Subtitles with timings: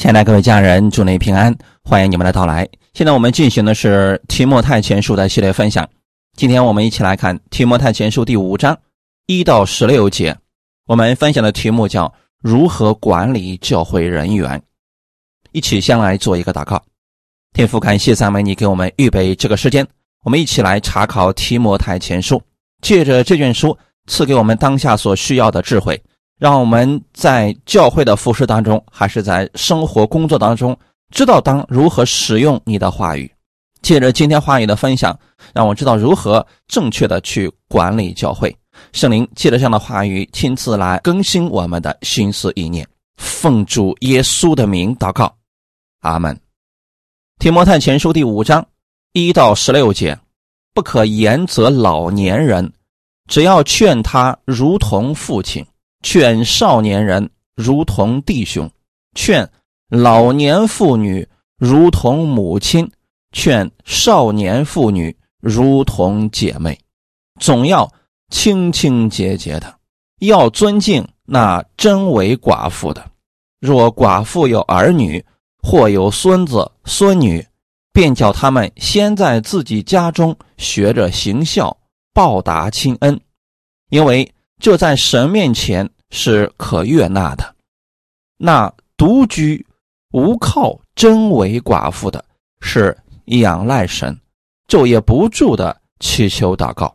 [0.00, 2.66] 亲爱的各位家人，祝您平安，欢迎你们的到来。
[2.94, 5.86] 现在我们进行的是《提摩太前书》的系列分享。
[6.34, 8.74] 今天我们一起来看《提摩太前书》第五章
[9.26, 10.34] 一到十六节。
[10.86, 12.10] 我们分享的题目叫
[12.40, 14.62] “如何管理教会人员”。
[15.52, 16.82] 一起先来做一个祷告。
[17.52, 19.86] 天父，感谢赞美你给我们预备这个时间，
[20.24, 22.36] 我们一起来查考《提摩太前书》，
[22.80, 23.76] 借着这卷书
[24.06, 26.02] 赐给我们当下所需要的智慧。
[26.40, 30.74] 让我们在教会的服饰当中，还是在生活工作当中，
[31.14, 33.30] 知道当如何使用你的话语。
[33.82, 35.18] 借着今天话语的分享，
[35.52, 38.56] 让我知道如何正确的去管理教会。
[38.92, 42.88] 圣灵借着这样的话语，亲自来更新我们的心思意念。
[43.18, 45.30] 奉主耶稣的名祷告，
[46.00, 46.40] 阿门。
[47.38, 48.66] 提摩太前书第五章
[49.12, 50.18] 一到十六节：
[50.72, 52.72] 不可严责老年人，
[53.28, 55.62] 只要劝他如同父亲。
[56.02, 58.70] 劝少年人如同弟兄，
[59.14, 59.50] 劝
[59.88, 62.90] 老年妇女如同母亲，
[63.32, 66.78] 劝少年妇女如同姐妹，
[67.38, 67.92] 总要
[68.30, 69.74] 清清洁洁的，
[70.20, 73.10] 要尊敬那真为寡妇的。
[73.60, 75.22] 若寡妇有儿女
[75.62, 77.46] 或有孙子孙女，
[77.92, 81.76] 便叫他们先在自己家中学着行孝，
[82.14, 83.20] 报答亲恩，
[83.90, 84.26] 因为。
[84.60, 87.56] 就在神面前是可悦纳的。
[88.36, 89.66] 那独居
[90.12, 92.24] 无靠、真为寡妇的，
[92.60, 94.16] 是仰赖神，
[94.68, 96.94] 昼夜不住的祈求祷告。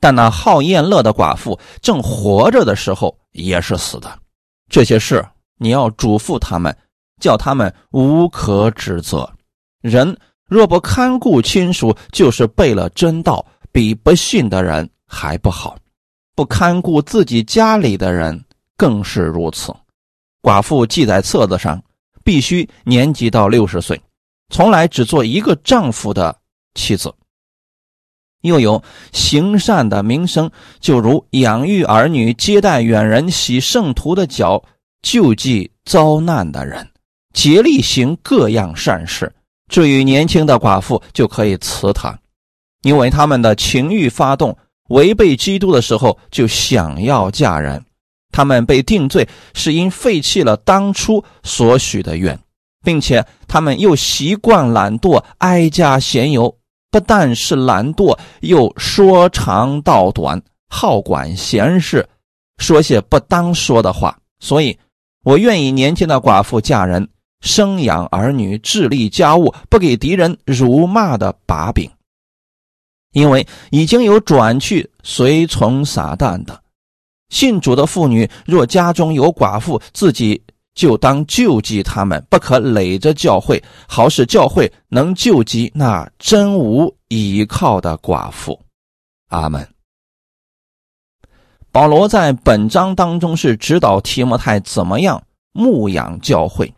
[0.00, 4.18] 但那好宴乐的寡妇，正活着的时候也是死的。
[4.70, 5.22] 这些事
[5.58, 6.74] 你要嘱咐他们，
[7.20, 9.30] 叫他们无可指责。
[9.82, 15.76] 人若不看顾亲属，就是背了真道，比不信的人还不好。
[16.40, 19.76] 不看顾自己家里的人更是如此。
[20.40, 21.82] 寡妇记在册子上，
[22.24, 24.00] 必须年纪到六十岁，
[24.48, 26.34] 从来只做一个丈夫的
[26.72, 27.12] 妻子。
[28.40, 34.64] 又有行善的名声，就如养育儿女、接待远人、洗圣徒的脚、
[35.02, 36.88] 救济遭难的人，
[37.34, 39.30] 竭力行各样善事。
[39.68, 42.18] 至于年轻的寡妇，就可以辞他，
[42.80, 44.56] 因为他们的情欲发动。
[44.90, 47.84] 违背基督的时候，就想要嫁人。
[48.32, 52.38] 他们被定罪，是因废弃了当初所许的愿，
[52.84, 56.56] 并且他们又习惯懒惰，哀家闲游。
[56.92, 62.08] 不但是懒惰，又说长道短，好管闲事，
[62.58, 64.18] 说些不当说的话。
[64.40, 64.76] 所以，
[65.22, 67.08] 我愿意年轻的寡妇嫁人，
[67.42, 71.88] 生养儿女，治理家务，不给敌人辱骂的把柄。
[73.12, 76.62] 因为已经有转去随从撒旦的
[77.28, 80.42] 信主的妇女，若家中有寡妇，自己
[80.74, 88.60] 就当救济他们，不可累着教会，好使教会能救济那真无依靠的寡妇。
[89.28, 89.68] 阿门。
[91.72, 95.22] 保罗在本章当中是指导提摩太怎么样
[95.52, 96.72] 牧养教会，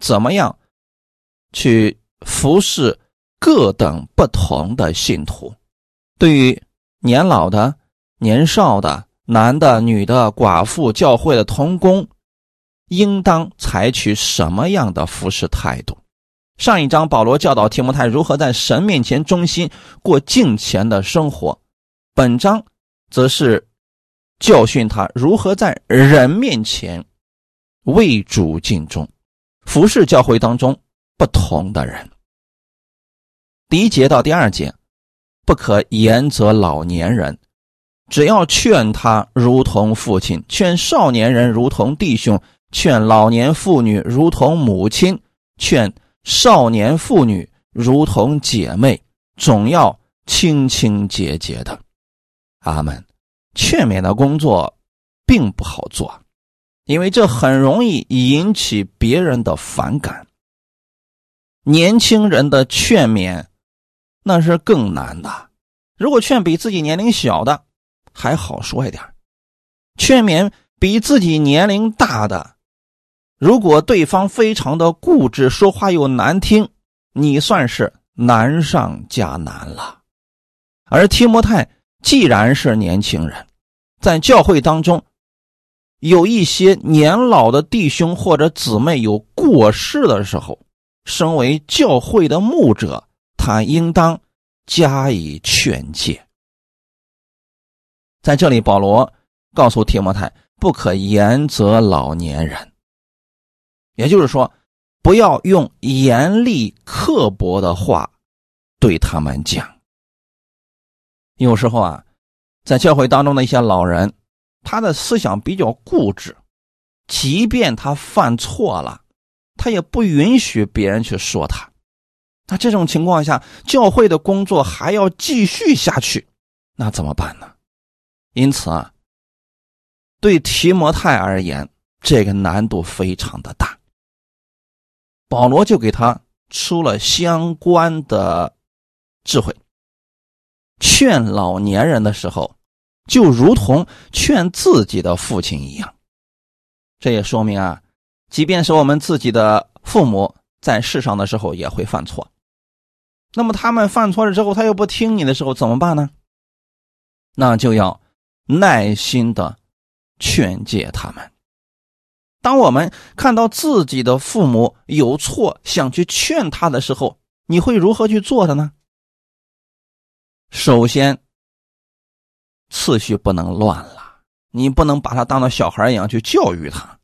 [0.00, 0.56] 怎么样
[1.52, 2.98] 去服侍
[3.38, 5.54] 各等不同的信徒。
[6.22, 6.62] 对于
[7.00, 7.74] 年老的、
[8.18, 12.06] 年少的、男的、女的、寡妇、教会的童工，
[12.86, 15.98] 应当采取什么样的服侍态度？
[16.58, 19.68] 上一章保罗教导提摩太如何在神面前忠心
[20.00, 21.60] 过敬虔的生活，
[22.14, 22.64] 本章
[23.10, 23.66] 则是
[24.38, 27.04] 教训他如何在人面前
[27.82, 29.08] 为主尽忠，
[29.62, 30.80] 服侍教会当中
[31.18, 32.08] 不同的人。
[33.68, 34.72] 第一节到第二节。
[35.44, 37.36] 不可严责老年人，
[38.08, 42.36] 只要劝他如同父亲；劝少年人如同弟兄；
[42.70, 45.16] 劝老年妇女如同母亲；
[45.58, 45.92] 劝
[46.24, 49.02] 少年妇女如同姐妹，
[49.36, 51.78] 总要清清洁洁的。
[52.60, 53.04] 阿门。
[53.54, 54.78] 劝勉的工作
[55.26, 56.22] 并不好做，
[56.86, 60.26] 因为这很容易引起别人的反感。
[61.64, 63.44] 年轻人的劝勉。
[64.22, 65.50] 那是更难的。
[65.96, 67.64] 如果劝比自己年龄小的，
[68.12, 69.02] 还好说一点；
[69.96, 72.56] 劝勉比自己年龄大的，
[73.38, 76.68] 如果对方非常的固执，说话又难听，
[77.12, 80.00] 你算是难上加难了。
[80.86, 81.68] 而提摩太
[82.02, 83.46] 既然是年轻人，
[84.00, 85.04] 在教会当中
[86.00, 90.58] 有一些年老的弟兄或者姊妹有过世的时候，
[91.04, 93.08] 身为教会的牧者。
[93.44, 94.20] 他应当
[94.66, 96.24] 加以劝诫。
[98.22, 99.12] 在这里，保罗
[99.52, 102.72] 告诉提摩太，不可严责老年人。
[103.96, 104.52] 也就是说，
[105.02, 108.08] 不要用严厉刻薄的话
[108.78, 109.68] 对他们讲。
[111.38, 112.04] 有时候啊，
[112.62, 114.14] 在教会当中的一些老人，
[114.62, 116.36] 他的思想比较固执，
[117.08, 119.02] 即便他犯错了，
[119.56, 121.71] 他也不允许别人去说他。
[122.52, 126.28] 那这种情况下，教会的工作还要继续下去，
[126.76, 127.50] 那怎么办呢？
[128.34, 128.92] 因此啊，
[130.20, 131.66] 对提摩太而言，
[132.02, 133.78] 这个难度非常的大。
[135.30, 136.20] 保罗就给他
[136.50, 138.54] 出了相关的
[139.24, 139.56] 智慧，
[140.78, 142.54] 劝老年人的时候，
[143.08, 145.94] 就如同劝自己的父亲一样。
[146.98, 147.82] 这也说明啊，
[148.28, 152.28] 即便是我们自己的父母在世上的时候也会犯错。
[153.34, 156.10] 那么他们犯错了之后，他又不听你的时候怎么办呢？
[157.34, 158.00] 那就要
[158.46, 159.56] 耐心的
[160.18, 161.32] 劝诫他们。
[162.42, 168.72] 当我们看到自己的父母有错，想去劝他的时候，你会如何去做的呢？
[170.50, 171.18] 首先，
[172.68, 174.20] 次序不能乱了，
[174.50, 176.98] 你不能把他当做小孩一样去教育他，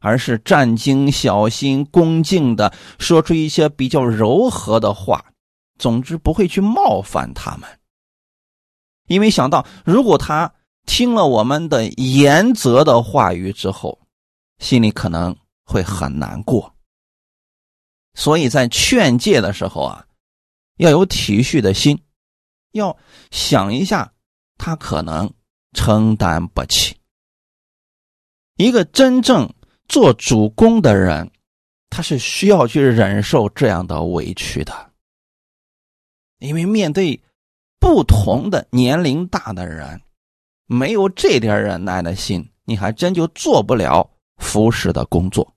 [0.00, 5.24] 而是战兢小心、恭敬的说出一些比较柔和的话。
[5.78, 7.68] 总之不会去冒犯他们，
[9.06, 10.54] 因为想到如果他
[10.86, 13.98] 听了我们的严责的话语之后，
[14.58, 16.74] 心里可能会很难过。
[18.14, 20.06] 所以在劝诫的时候啊，
[20.78, 22.02] 要有体恤的心，
[22.72, 22.96] 要
[23.30, 24.12] 想一下
[24.56, 25.30] 他可能
[25.72, 26.96] 承担不起。
[28.56, 29.52] 一个真正
[29.86, 31.30] 做主公的人，
[31.90, 34.92] 他是需要去忍受这样的委屈的。
[36.38, 37.20] 因为面对
[37.80, 40.00] 不同的年龄大的人，
[40.66, 45.50] 没有这点忍耐的心，你还真就做不了服侍的工作。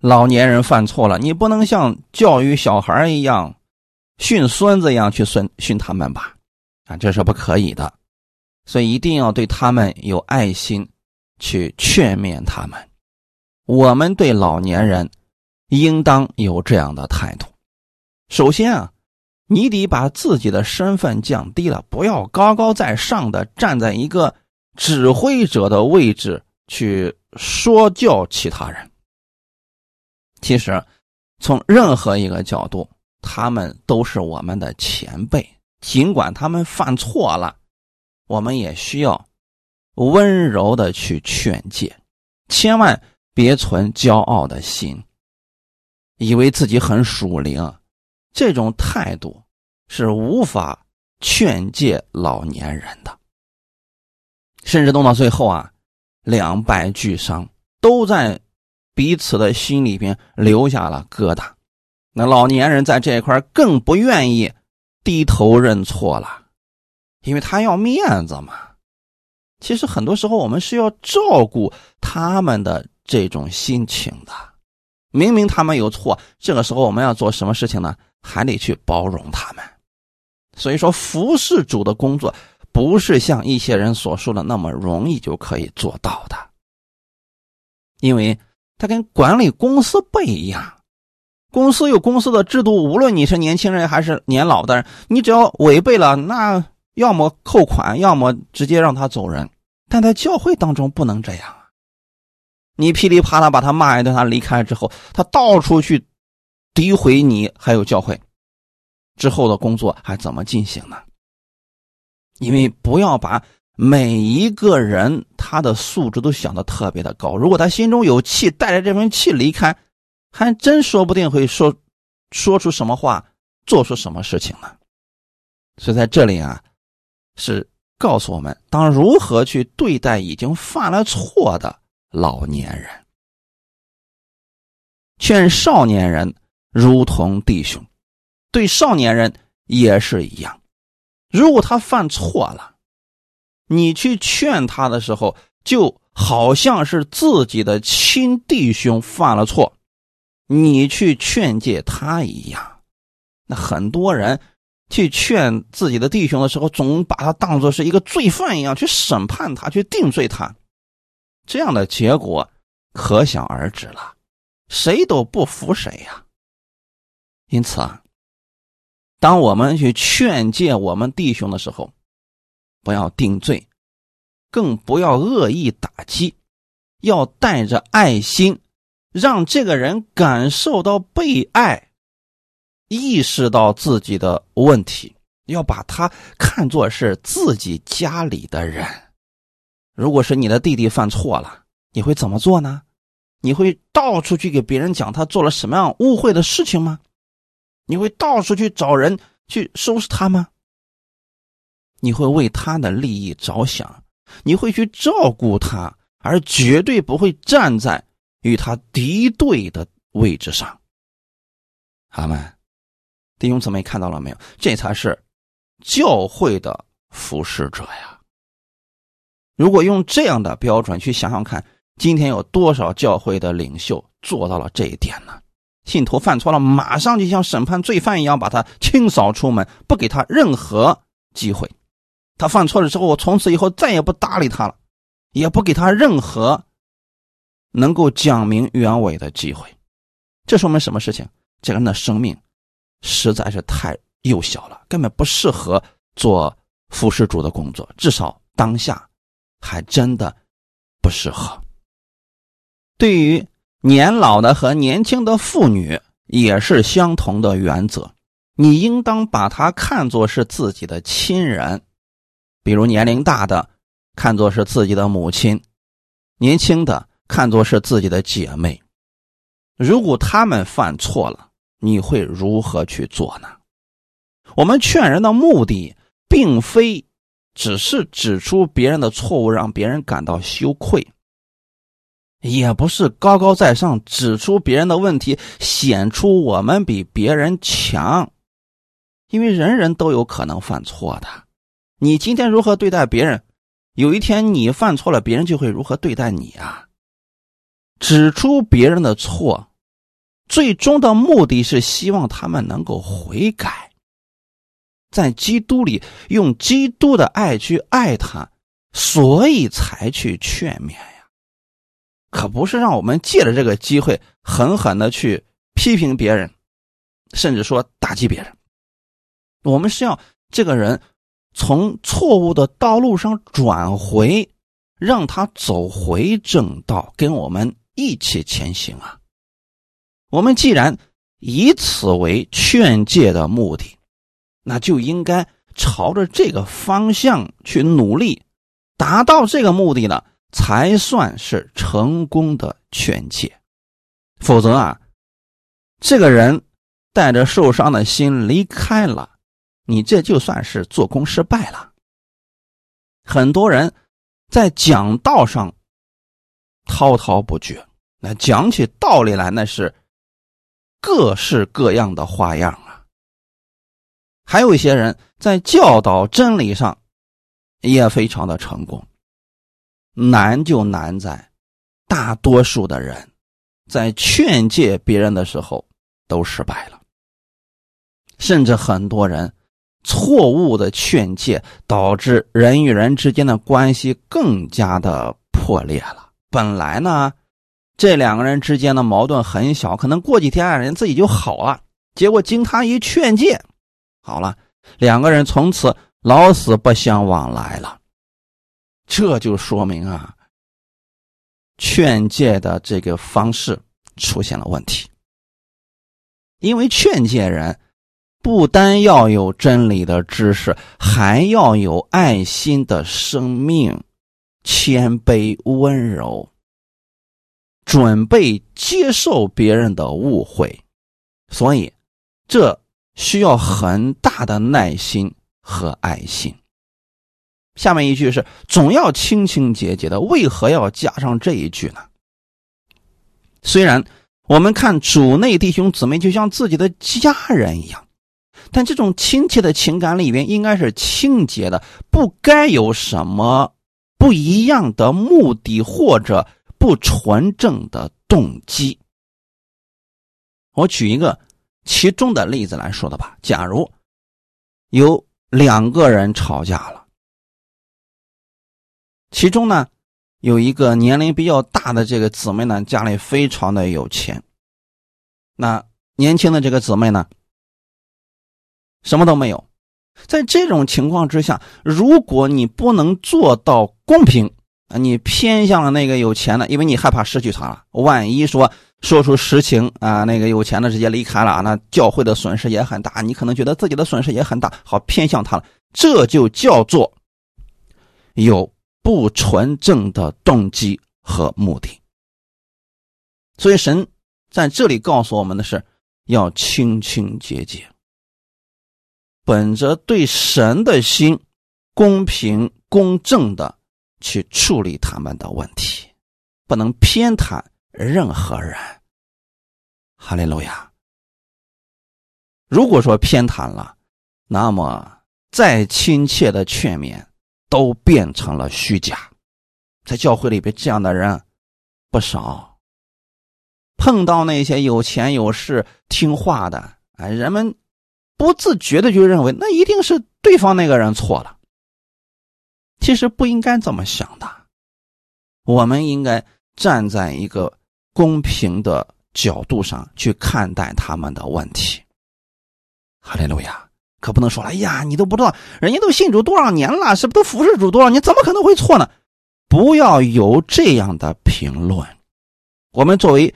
[0.00, 3.54] 老年人犯错了，你不能像教育小孩一样
[4.18, 6.36] 训孙子一样去训训他们吧？
[6.86, 7.92] 啊，这是不可以的。
[8.66, 10.86] 所以一定要对他们有爱心，
[11.38, 12.78] 去劝勉他们。
[13.66, 15.10] 我们对老年人
[15.68, 17.46] 应当有这样的态度。
[18.28, 18.92] 首先啊。
[19.52, 24.32] 你得把自己的身份降低了，不要高高在上的站在一个
[24.76, 28.88] 指挥者的位置去说教其他人。
[30.40, 30.80] 其实，
[31.40, 32.88] 从任何一个角度，
[33.22, 35.44] 他们都是我们的前辈，
[35.80, 37.56] 尽管他们犯错了，
[38.28, 39.26] 我们也需要
[39.96, 41.92] 温柔的去劝诫，
[42.46, 43.02] 千万
[43.34, 45.02] 别存骄傲的心，
[46.18, 47.74] 以为自己很属灵。
[48.32, 49.42] 这种态度
[49.88, 50.86] 是无法
[51.20, 53.18] 劝诫老年人的，
[54.64, 55.72] 甚至弄到最后啊，
[56.22, 57.48] 两败俱伤，
[57.80, 58.38] 都在
[58.94, 61.50] 彼此的心里边留下了疙瘩。
[62.12, 64.52] 那老年人在这一块更不愿意
[65.04, 66.46] 低头认错了，
[67.22, 68.54] 因为他要面子嘛。
[69.60, 74.32] 其实很多时候我们是要照顾他们的这种心情的，
[75.10, 77.94] 明明他们有错，这个时候我们要做什么事情呢？
[78.22, 79.64] 还得去包容他们，
[80.56, 82.34] 所以说服侍主的工作
[82.70, 86.36] 不是像一些人所说的那么容易就可以做到的，
[88.00, 88.38] 因为
[88.78, 90.82] 他跟管理公司不一样，
[91.50, 99.48] 公司有公司的制度，无论你是年轻人还是年老的人，你只要违背了，那要么扣款，要么直接让他走人。
[99.88, 101.66] 但在教会当中不能这样啊，
[102.76, 106.06] 你噼里啪啦把他骂一顿，他离开之后，他到处去。
[106.74, 108.20] 诋毁你，还有教会
[109.16, 111.02] 之后的工作还怎么进行呢？
[112.38, 113.42] 因为不要把
[113.76, 119.76] 每一个人他的素质都想的特别的高，如果他心中有气，带着这份气离开，
[120.30, 121.74] 还真说不定会说
[122.30, 123.26] 说出什么话，
[123.66, 124.74] 做出什么事情呢？
[125.76, 126.62] 所以在这里啊，
[127.36, 131.78] 是告诉我们当如何去对待已经犯了错的
[132.10, 132.88] 老年人，
[135.18, 136.34] 劝少年人。
[136.72, 137.84] 如同弟兄，
[138.52, 139.34] 对少年人
[139.66, 140.60] 也是一样。
[141.30, 142.76] 如果他犯错了，
[143.66, 149.72] 你去劝他的时候，就好像是自己的亲弟兄犯了错，
[150.46, 152.80] 你去劝诫他一样。
[153.46, 154.40] 那很多人
[154.90, 160.54] 去劝自己的弟兄的时候，总把他当做是一个罪犯一样去审判他，去定罪他，
[161.46, 162.48] 这样的结果
[162.92, 164.14] 可想而知了。
[164.68, 166.24] 谁都不服谁呀。
[167.50, 168.02] 因此啊，
[169.18, 171.92] 当我们去劝诫我们弟兄的时候，
[172.82, 173.66] 不要定罪，
[174.50, 176.34] 更不要恶意打击，
[177.02, 178.58] 要带着爱心
[179.12, 181.90] 让这个人感受到被爱，
[182.88, 185.14] 意识到自己的问题，
[185.46, 188.86] 要把他看作是自己家里的人。
[189.94, 192.82] 如果是你的弟弟犯错了，你会怎么做呢？
[193.42, 197.00] 你会到处去给别人讲他做了什么样误会的事情吗？
[197.90, 199.18] 你会到处去找人
[199.48, 200.46] 去收拾他吗？
[201.98, 204.04] 你会为他的利益着想，
[204.44, 208.02] 你会去照顾他，而绝对不会站在
[208.42, 210.80] 与他敌对的位置上。
[212.08, 212.56] 好们，
[213.40, 214.36] 弟兄姊妹看到了没有？
[214.56, 215.20] 这才是
[215.84, 218.20] 教会的服侍者呀！
[219.56, 221.66] 如果用这样的标准去想想看，
[221.96, 225.39] 今天有多少教会的领袖做到了这一点呢？
[225.90, 231.02] 信徒犯错了，马上就像审判罪犯一样，把他清扫出门，不给他任何
[231.34, 231.68] 机会。
[232.38, 234.76] 他犯错了之后，我从此以后再也不搭理他了，
[235.32, 236.64] 也不给他任何
[237.72, 239.68] 能够讲明原委的机会。
[240.46, 241.28] 这说明什么事情？
[241.60, 242.36] 这个人的生命
[243.02, 245.82] 实在是太幼小了，根本不适合
[246.16, 246.56] 做
[246.88, 247.88] 服侍主的工作。
[247.96, 249.06] 至少当下
[249.60, 250.34] 还真的
[251.02, 251.60] 不适合。
[252.96, 253.46] 对于
[253.82, 258.12] 年老的和年轻的妇女也是相同的原则，
[258.54, 261.80] 你应当把她看作是自己的亲人。
[262.62, 263.70] 比如年龄大的
[264.14, 265.62] 看作是自己的母亲，
[266.36, 268.82] 年轻的看作是自己的姐妹。
[269.78, 273.48] 如果他们犯错了，你会如何去做呢？
[274.56, 275.96] 我们劝人的目的，
[276.28, 277.02] 并非
[277.54, 281.00] 只是指出别人的错误，让别人感到羞愧；
[282.40, 288.30] 也不是高高在上指出别人的问题，显出我们比别人强。
[289.28, 291.28] 因为人人都有可能犯错的。
[291.98, 293.42] 你今天如何对待别人，
[293.94, 296.86] 有一天你犯错了，别人就会如何对待你啊！
[298.00, 299.68] 指出别人的错，
[300.48, 303.90] 最终的目的是希望他们能够悔改，
[305.10, 308.50] 在基督里用基督的爱去爱他，
[308.94, 311.19] 所以才去劝勉呀，
[312.30, 315.44] 可不是让我们借着这个机会狠狠的去
[315.74, 316.50] 批评别人，
[317.34, 318.56] 甚至说打击别人。
[319.64, 320.18] 我们是要
[320.50, 321.00] 这个人。
[321.52, 324.48] 从错误的道路上转回，
[325.00, 329.18] 让他走回正道，跟我们一起前行啊！
[330.30, 330.96] 我们既然
[331.40, 333.98] 以此为劝诫的目的，
[334.62, 338.44] 那就应该朝着这个方向去努力，
[338.96, 340.22] 达到这个目的呢，
[340.52, 343.60] 才算是成功的劝诫。
[344.40, 345.00] 否则啊，
[346.00, 346.62] 这个人
[347.12, 349.38] 带着受伤的心离开了。
[349.84, 351.92] 你这就算是做工失败了。
[353.24, 353.92] 很多人
[354.48, 355.74] 在讲道上
[356.84, 357.84] 滔滔不绝，
[358.20, 359.92] 那讲起道理来那是
[361.00, 363.04] 各式各样的花样啊。
[364.44, 366.96] 还有一些人在教导真理上
[367.80, 369.04] 也非常的成功，
[370.20, 371.50] 难就难在
[372.06, 373.16] 大多数的人
[373.90, 375.84] 在劝诫别人的时候
[376.28, 377.00] 都失败了，
[378.38, 379.52] 甚至很多人。
[380.02, 386.30] 错误的劝诫导致人与人之间的关系更加的破裂了。
[386.48, 387.30] 本来呢，
[387.98, 391.82] 这两个人之间的矛盾很小，可能过几天人自己就好了。
[392.14, 393.60] 结果经他一劝诫，
[394.22, 394.56] 好了，
[394.96, 397.99] 两个人从此老死不相往来了。
[399.10, 400.34] 这就说明啊，
[401.78, 403.76] 劝诫的这个方式
[404.16, 405.10] 出现了问题，
[406.60, 407.78] 因为劝诫人。
[408.42, 414.02] 不单要有真理的知识，还要有爱心的生命，
[414.64, 416.48] 谦卑温柔，
[417.84, 420.82] 准备接受别人的误会，
[421.48, 421.92] 所以
[422.48, 422.80] 这
[423.14, 426.56] 需要很大的耐心和爱心。
[427.80, 432.00] 下面一句是总要清清洁洁的，为何要加上这一句呢？
[433.62, 434.04] 虽然
[434.42, 438.06] 我们看主内弟兄姊妹就像自己的家人一样。
[438.70, 443.72] 但这种亲切的情感里边应该是清洁的，不该有什么
[444.18, 446.46] 不一样的目的或者
[446.78, 448.98] 不纯正的动机。
[450.74, 451.38] 我举一个
[451.86, 453.38] 其中的例子来说的吧。
[453.40, 453.90] 假如
[454.90, 456.99] 有两个人吵架了，
[459.30, 459.86] 其中呢
[460.40, 464.42] 有一个年龄比较大的这个姊妹呢，家里非常的有钱，
[465.56, 465.84] 那
[466.16, 467.26] 年轻的这个姊妹呢？
[469.02, 469.64] 什么都没有，
[470.26, 474.50] 在这种情况之下，如果你不能做到公平，
[474.88, 477.84] 啊，你偏向了那个有钱的，因为你害怕失去他了。
[477.92, 478.70] 万一说
[479.00, 483.22] 说出实情啊，那个有钱的直接离开了，那教会的损失也很大。
[483.22, 487.10] 你可能觉得自己的损失也很大，好偏向他了，这就叫做
[488.34, 488.70] 有
[489.02, 492.00] 不纯正的动机和目的。
[493.58, 494.06] 所以神
[494.50, 495.84] 在这里告诉我们的是，
[496.24, 497.88] 要清清洁洁，
[499.44, 501.38] 本着对神的心，
[501.94, 503.78] 公平公正的。
[504.22, 506.06] 去处理他们的问题，
[506.66, 507.58] 不能偏袒
[507.90, 508.76] 任何人。
[510.18, 510.92] 哈利路亚。
[512.68, 513.96] 如果说偏袒了，
[514.46, 517.24] 那么再亲切的劝勉
[517.70, 519.30] 都变成了虚假。
[520.04, 521.40] 在教会里边，这样的人
[522.10, 522.78] 不少。
[523.96, 527.74] 碰到那些有钱有势、听话的，哎，人们
[528.36, 531.58] 不自觉的就认为那一定是对方那个人错了。
[532.98, 534.50] 其实不应该这么想的，
[535.64, 536.44] 我们应该
[536.76, 537.72] 站在一个
[538.14, 542.02] 公平的角度上去看待他们的问题。
[543.20, 543.89] 哈利路亚！
[544.20, 549.08] 可不能说了，哎呀，你都不知道，人家都信主多少年了，是不都服侍主多少年，怎么可能会错呢？
[549.68, 552.06] 不要有这样的评论。
[552.92, 553.54] 我们作为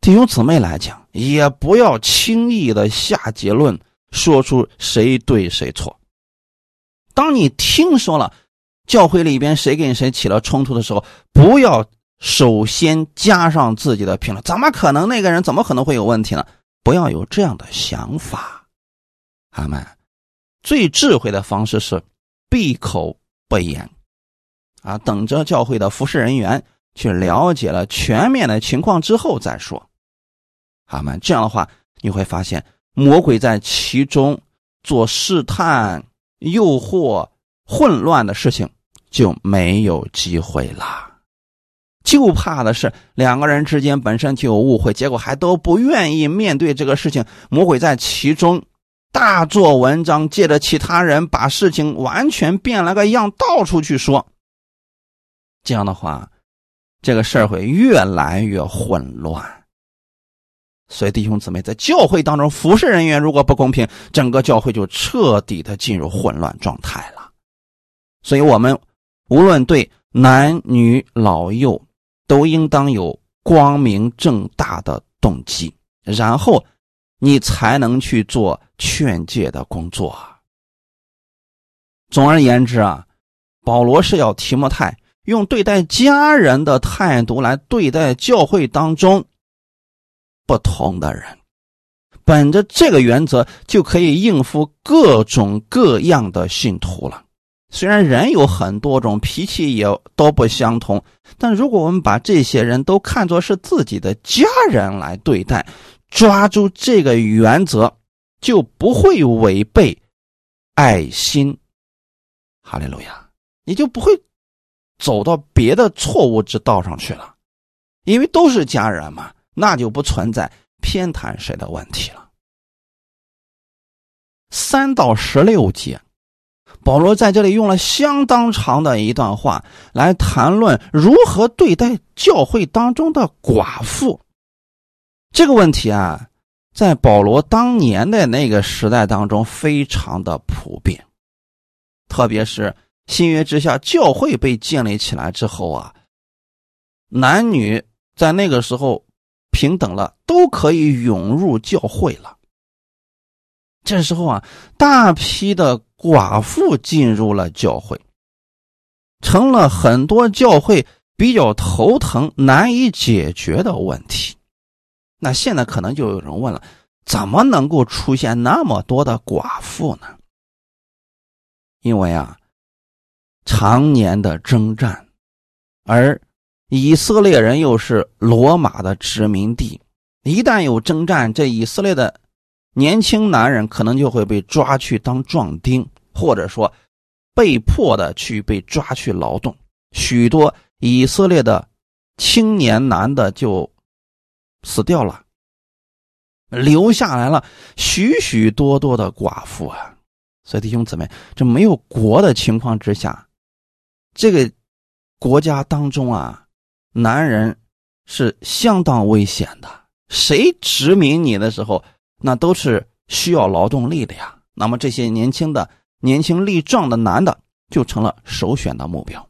[0.00, 3.78] 弟兄姊妹来讲，也不要轻易的下结论，
[4.10, 5.98] 说出谁对谁错。
[7.12, 8.32] 当你听说了。
[8.86, 11.84] 教会里边谁跟谁起了冲突的时候，不要
[12.20, 14.42] 首先加上自己的评论。
[14.44, 16.42] 怎么可能那个人怎么可能会有问题呢？
[16.82, 18.57] 不要有这样的想法，
[19.58, 19.84] 阿门。
[20.62, 22.00] 最智慧的方式是
[22.48, 23.16] 闭口
[23.48, 23.90] 不言，
[24.82, 26.62] 啊，等着教会的服侍人员
[26.94, 29.90] 去了解了全面的情况之后再说，
[30.86, 31.18] 阿门。
[31.20, 31.68] 这样的话，
[32.00, 34.40] 你会发现魔鬼在其中
[34.82, 36.04] 做试探、
[36.38, 37.28] 诱惑、
[37.64, 38.68] 混乱的事情。
[39.10, 41.20] 就没有机会了，
[42.04, 47.24] 就怕的是两个人之间本身就有误会，结果还都不愿意面对这个事情。
[47.48, 48.62] 魔鬼在其中
[49.12, 54.26] 大做文章，借着其他人把事情完全变了个样，到处去说。
[55.62, 56.30] 这样的话，
[57.02, 59.64] 这个事儿会越来越混乱。
[60.88, 67.30] 所以弟兄姊妹，在教会当中，服侍人员如果不公平，整个教会就彻底的进入混乱状态了。
[68.22, 68.78] 所以我们。
[69.30, 71.78] 无论对男女老幼，
[72.26, 75.70] 都应当有光明正大的动机，
[76.02, 76.64] 然后
[77.18, 80.16] 你才能去做劝诫的工作。
[82.10, 83.06] 总而言之啊，
[83.62, 89.24] 保罗是要提摩太用对待家人的态度来对待教会当中
[90.46, 91.22] 不同的人，
[92.24, 97.24] 本着这个原则，就可以应付各种各样的信徒了。
[97.70, 99.84] 虽然人有很多种脾气，也
[100.16, 101.04] 都不相同，
[101.36, 105.66] 但如果我们把这些人都看作是自己的家人来对待，
[106.08, 107.96] 抓住这个原则，
[108.40, 109.96] 就不会违背
[110.74, 111.56] 爱心。
[112.62, 113.30] 哈利路亚，
[113.64, 114.12] 你就不会
[114.98, 117.34] 走到别的错误之道上去了，
[118.04, 122.30] 因为都是家人嘛，那就不存在偏袒谁的问题了。
[124.50, 126.00] 三到十六节。
[126.84, 134.20] 保罗在这里用了相当长的一段话来谈论如何对待教会当中的寡妇
[135.32, 136.28] 这个问题啊，
[136.74, 141.04] 在保罗当年的那个时代当中非常的普遍，
[142.08, 142.74] 特别是
[143.06, 145.94] 新约之下教会被建立起来之后啊，
[147.08, 147.82] 男女
[148.16, 149.04] 在那个时候
[149.50, 152.36] 平等了，都可以涌入教会了。
[153.84, 154.44] 这时候啊，
[154.76, 155.80] 大批的。
[155.98, 158.00] 寡妇进入了教会，
[159.20, 160.86] 成了很多教会
[161.16, 164.37] 比较头疼、难以解决的问题。
[165.18, 166.62] 那现在可能就有人问了：
[167.04, 170.06] 怎么能够出现那么多的寡妇呢？
[171.82, 172.36] 因为啊，
[173.44, 175.08] 常年的征战，
[175.84, 176.20] 而
[176.68, 179.80] 以色列人又是罗马的殖民地，
[180.22, 182.20] 一旦有征战，这以色列的。
[182.74, 186.72] 年轻男人可能就会被抓去当壮丁，或者说
[187.34, 189.56] 被迫的去被抓去劳动。
[189.90, 191.66] 许多以色列的
[192.18, 193.68] 青年男的就
[194.62, 195.24] 死掉了，
[196.48, 197.44] 留下来了
[197.76, 199.96] 许许多多的寡妇啊！
[200.44, 203.28] 所以弟兄姊妹，这没有国的情况之下，
[204.14, 204.50] 这个
[205.18, 206.46] 国家当中啊，
[206.92, 207.58] 男人
[208.06, 209.68] 是相当危险的。
[210.08, 211.84] 谁殖民你的时候？
[212.20, 214.40] 那都是需要劳动力的呀。
[214.54, 217.40] 那么这些年轻的、年轻力壮的男的
[217.70, 219.28] 就成了首选的目标。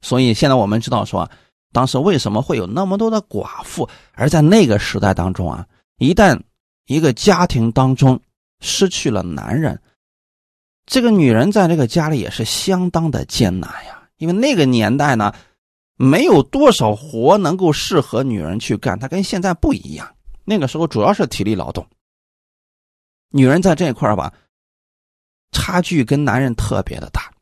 [0.00, 1.30] 所以现在我们知道说，
[1.72, 3.88] 当时为什么会有那么多的寡妇？
[4.12, 5.66] 而在那个时代当中啊，
[5.98, 6.40] 一旦
[6.86, 8.20] 一个家庭当中
[8.60, 9.80] 失去了男人，
[10.86, 14.08] 这个女人在这个家里也是相当的艰难呀。
[14.16, 15.32] 因为那个年代呢，
[15.96, 20.14] 没有多少活能够适合女人去干，它跟现在不一样。
[20.44, 21.86] 那个时候主要是体力劳动，
[23.30, 24.34] 女人在这一块吧，
[25.52, 27.32] 差距跟男人特别的大。